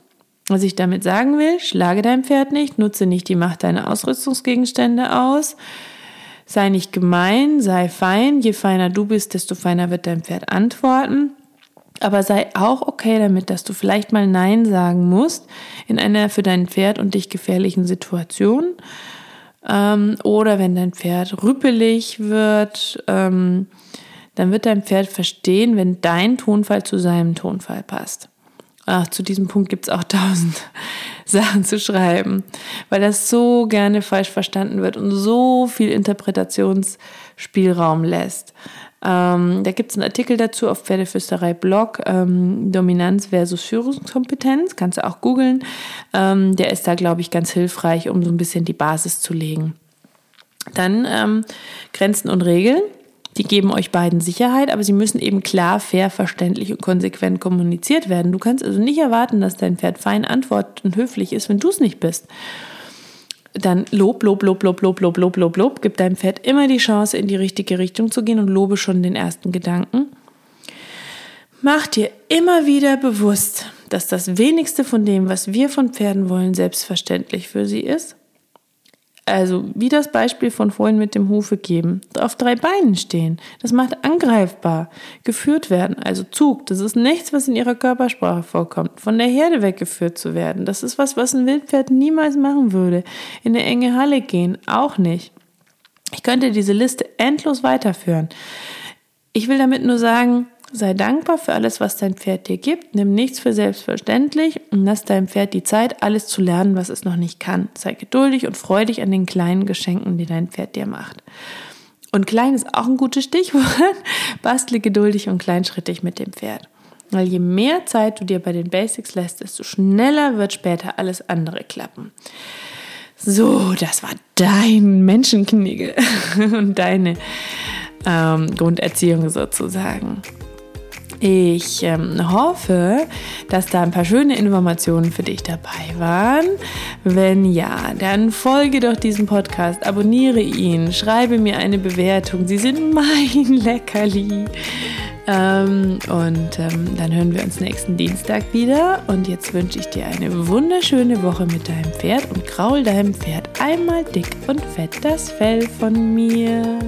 Was 0.49 0.63
ich 0.63 0.75
damit 0.75 1.03
sagen 1.03 1.39
will, 1.39 1.61
schlage 1.61 2.01
dein 2.01 2.25
Pferd 2.25 2.53
nicht, 2.53 2.79
nutze 2.79 3.05
nicht 3.05 3.29
die 3.29 3.37
Macht 3.37 3.63
deiner 3.63 3.91
Ausrüstungsgegenstände 3.91 5.15
aus, 5.15 5.57
sei 6.47 6.71
nicht 6.71 6.93
gemein, 6.93 7.61
sei 7.61 7.91
fein. 7.91 8.41
Je 8.41 8.55
feiner 8.55 8.89
du 8.89 9.05
bist, 9.05 9.35
desto 9.35 9.55
feiner 9.55 9.91
wird 9.91 10.07
dein 10.07 10.23
Pferd 10.23 10.51
antworten. 10.51 11.33
Aber 12.01 12.23
sei 12.23 12.49
auch 12.55 12.81
okay 12.83 13.19
damit, 13.19 13.51
dass 13.51 13.65
du 13.65 13.75
vielleicht 13.75 14.13
mal 14.13 14.27
Nein 14.27 14.65
sagen 14.65 15.09
musst 15.09 15.47
in 15.87 15.99
einer 15.99 16.31
für 16.31 16.43
dein 16.43 16.67
Pferd 16.67 16.99
und 16.99 17.15
dich 17.15 17.29
gefährlichen 17.29 17.87
Situation 17.87 18.75
ähm, 19.67 20.17
oder 20.25 20.59
wenn 20.59 20.75
dein 20.75 20.93
Pferd 20.93 21.43
rüppelig 21.43 22.21
wird, 22.21 23.03
ähm, 23.07 23.67
dann 24.35 24.53
wird 24.53 24.67
dein 24.67 24.83
Pferd 24.83 25.09
verstehen, 25.09 25.77
wenn 25.77 26.01
dein 26.01 26.39
Tonfall 26.39 26.85
zu 26.85 26.99
seinem 26.99 27.35
Tonfall 27.35 27.83
passt. 27.83 28.29
Ach, 28.87 29.09
zu 29.09 29.23
diesem 29.23 29.49
Punkt 29.49 29.69
gibt 29.69 29.87
es 29.87 29.91
auch 29.91 30.05
tausend 30.09 30.63
Sachen 31.25 31.65
zu 31.65 31.79
schreiben, 31.79 32.45
weil 32.89 33.01
das 33.01 33.29
so 33.29 33.67
gerne 33.67 34.01
falsch 34.01 34.31
verstanden 34.31 34.81
wird 34.81 34.97
und 34.97 35.11
so 35.11 35.67
viel 35.67 35.91
Interpretationsspielraum 35.91 38.05
lässt. 38.05 38.55
Ähm, 39.05 39.63
da 39.63 39.71
gibt 39.71 39.93
es 39.93 39.97
einen 39.97 40.05
Artikel 40.05 40.37
dazu 40.37 40.69
auf 40.69 40.83
Pferdefüsterei 40.83 41.55
Blog, 41.55 42.01
ähm, 42.07 42.73
Dominanz 42.73 43.27
versus 43.27 43.63
Führungskompetenz, 43.63 44.75
kannst 44.75 44.99
du 44.99 45.05
auch 45.05 45.21
googeln. 45.21 45.65
Ähm, 46.13 46.57
der 46.57 46.73
ist 46.73 46.87
da, 46.87 46.95
glaube 46.95 47.21
ich, 47.21 47.31
ganz 47.31 47.51
hilfreich, 47.53 48.09
um 48.09 48.23
so 48.25 48.31
ein 48.31 48.37
bisschen 48.37 48.65
die 48.65 48.73
Basis 48.73 49.21
zu 49.21 49.35
legen. 49.35 49.75
Dann 50.75 51.07
ähm, 51.09 51.45
Grenzen 51.93 52.29
und 52.29 52.43
Regeln. 52.43 52.83
Die 53.37 53.45
geben 53.45 53.71
euch 53.73 53.93
beiden 53.93 54.21
Sicherheit, 54.21 54.73
aber 54.73 54.83
sie 54.83 54.93
müssen 54.93 55.21
eben 55.21 55.45
klar, 55.45 55.79
fair, 55.79 56.11
verständlich 56.11 56.73
und 56.73 56.83
konsequent 56.83 57.41
kommuniziert 57.41 58.09
werden. 58.09 58.33
Du 58.33 58.39
kannst 58.39 58.65
also 58.65 58.81
nicht 58.81 58.99
erwarten, 58.99 59.41
dass 59.41 59.57
dein 59.57 59.77
Pferd 59.77 59.99
fein 59.99 60.25
antwortet 60.25 60.85
und 60.85 60.97
höflich 60.97 61.33
ist, 61.33 61.49
wenn 61.49 61.61
du 61.61 61.69
es 61.69 61.79
nicht 61.79 62.01
bist 62.01 62.27
dann 63.55 63.85
Lob, 63.91 64.23
Lob, 64.23 64.43
Lob, 64.43 64.63
Lob, 64.63 64.81
Lob, 64.83 65.01
Lob, 65.01 65.17
Lob, 65.17 65.37
Lob, 65.37 65.57
Lob. 65.57 65.83
Gib 65.83 65.97
deinem 65.97 66.17
Pferd 66.17 66.47
immer 66.47 66.69
die 66.69 66.79
Chance, 66.79 67.17
in 67.17 67.27
die 67.27 67.37
richtige 67.37 67.79
Richtung 67.79 68.11
zu 68.11 68.23
gehen 68.23 68.39
und 68.39 68.49
lobe 68.49 68.77
schon 68.77 69.03
den 69.03 69.17
ersten 69.17 69.53
Gedanken. 69.53 70.07
Mach 71.61 71.87
dir 71.87 72.11
immer 72.29 72.67
wieder 72.67 72.97
bewusst, 72.97 73.67
dass 73.89 74.07
das 74.07 74.39
wenigste 74.39 74.85
von 74.85 75.05
dem, 75.05 75.29
was 75.29 75.53
wir 75.53 75.69
von 75.69 75.93
Pferden 75.93 76.29
wollen, 76.29 76.55
selbstverständlich 76.55 77.49
für 77.49 77.67
sie 77.67 77.81
ist 77.81 78.18
also 79.29 79.65
wie 79.75 79.89
das 79.89 80.11
Beispiel 80.11 80.51
von 80.51 80.71
vorhin 80.71 80.99
mit 80.99 81.15
dem 81.15 81.29
Hufe 81.29 81.57
geben, 81.57 82.01
auf 82.19 82.37
drei 82.37 82.57
Beinen 82.57 82.97
stehen. 82.97 83.39
Das 83.61 83.73
macht 83.73 84.05
angreifbar. 84.05 84.91
Geführt 85.25 85.71
werden, 85.71 85.97
also 86.03 86.25
Zug, 86.25 86.67
das 86.67 86.81
ist 86.81 86.97
nichts, 86.97 87.33
was 87.33 87.49
in 87.49 87.57
ihrer 87.57 87.75
Körpersprache 87.75 88.43
vorkommt. 88.43 89.01
Von 89.01 89.19
der 89.19 89.29
Herde 89.29 89.63
weggeführt 89.63 90.19
zu 90.19 90.35
werden, 90.35 90.65
das 90.65 90.83
ist 90.83 90.99
was, 90.99 91.17
was 91.17 91.35
ein 91.35 91.47
Wildpferd 91.47 91.91
niemals 91.91 92.37
machen 92.37 92.73
würde. 92.73 93.05
In 93.45 93.55
eine 93.55 93.65
enge 93.65 93.95
Halle 93.95 94.21
gehen, 94.21 94.59
auch 94.67 94.99
nicht. 94.99 95.33
Ich 96.13 96.23
könnte 96.23 96.51
diese 96.51 96.73
Liste 96.73 97.07
endlos 97.19 97.63
weiterführen. 97.63 98.29
Ich 99.33 99.49
will 99.49 99.59
damit 99.59 99.85
nur 99.85 99.99
sagen, 99.99 100.47
Sei 100.71 100.93
dankbar 100.93 101.39
für 101.39 101.55
alles, 101.55 101.81
was 101.81 101.97
dein 101.97 102.15
Pferd 102.15 102.49
dir 102.49 102.59
gibt. 102.59 102.95
Nimm 102.95 103.15
nichts 103.15 103.41
für 103.41 103.55
selbstverständlich 103.55 104.61
und 104.71 104.85
lass 104.85 105.03
deinem 105.05 105.27
Pferd 105.27 105.55
die 105.55 105.63
Zeit, 105.63 106.03
alles 106.03 106.27
zu 106.27 106.43
lernen, 106.43 106.77
was 106.77 106.91
es 106.91 107.05
noch 107.05 107.17
nicht 107.17 107.41
kann. 107.41 107.69
Sei 107.77 107.95
geduldig 107.95 108.47
und 108.47 108.57
freu 108.57 108.85
dich 108.85 109.01
an 109.01 109.11
den 109.11 109.25
kleinen 109.25 109.65
Geschenken, 109.65 110.19
die 110.19 110.27
dein 110.27 110.49
Pferd 110.49 110.77
dir 110.77 110.87
macht. 110.87 111.23
Und 112.13 112.27
klein 112.27 112.55
ist 112.55 112.75
auch 112.75 112.87
ein 112.87 112.99
gutes 112.99 113.25
Stichwort. 113.25 113.65
Bastle 114.43 114.81
geduldig 114.81 115.29
und 115.29 115.39
kleinschrittig 115.39 116.03
mit 116.03 116.19
dem 116.19 116.33
Pferd. 116.33 116.69
Weil 117.11 117.27
je 117.27 117.39
mehr 117.39 117.87
Zeit 117.87 118.21
du 118.21 118.25
dir 118.25 118.39
bei 118.39 118.53
den 118.53 118.69
Basics 118.69 119.15
lässt, 119.15 119.41
desto 119.41 119.63
schneller 119.63 120.37
wird 120.37 120.53
später 120.53 120.99
alles 120.99 121.27
andere 121.31 121.65
klappen. 121.65 122.13
So, 123.17 123.73
das 123.73 124.03
war 124.03 124.13
dein 124.35 125.05
Menschenknigel 125.05 125.95
und 126.37 126.79
deine 126.79 127.15
ähm, 128.07 128.55
Grunderziehung 128.55 129.29
sozusagen. 129.31 130.23
Ich 131.21 131.83
ähm, 131.83 132.33
hoffe, 132.33 133.07
dass 133.49 133.67
da 133.67 133.83
ein 133.83 133.91
paar 133.91 134.05
schöne 134.05 134.37
Informationen 134.37 135.11
für 135.11 135.23
dich 135.23 135.43
dabei 135.43 135.99
waren. 135.99 136.47
Wenn 137.03 137.45
ja, 137.45 137.93
dann 137.99 138.31
folge 138.31 138.81
doch 138.81 138.97
diesem 138.97 139.27
Podcast, 139.27 139.85
abonniere 139.85 140.41
ihn, 140.41 140.93
schreibe 140.93 141.39
mir 141.39 141.59
eine 141.59 141.79
Bewertung. 141.79 142.47
Sie 142.47 142.59
sind 142.59 142.95
mein 142.95 143.45
Leckerli. 143.49 144.45
Ähm, 145.27 145.99
und 146.09 146.59
ähm, 146.59 146.97
dann 146.97 147.15
hören 147.15 147.35
wir 147.35 147.43
uns 147.43 147.61
nächsten 147.61 147.97
Dienstag 147.97 148.45
wieder. 148.55 149.03
Und 149.09 149.29
jetzt 149.29 149.53
wünsche 149.53 149.81
ich 149.81 149.87
dir 149.87 150.07
eine 150.07 150.49
wunderschöne 150.49 151.23
Woche 151.23 151.47
mit 151.47 151.69
deinem 151.69 151.93
Pferd 151.93 152.31
und 152.31 152.47
kraul 152.47 152.83
deinem 152.83 153.13
Pferd 153.13 153.49
einmal 153.61 154.05
dick 154.05 154.31
und 154.47 154.61
fett 154.61 155.05
das 155.05 155.31
Fell 155.31 155.69
von 155.69 156.15
mir. 156.15 156.79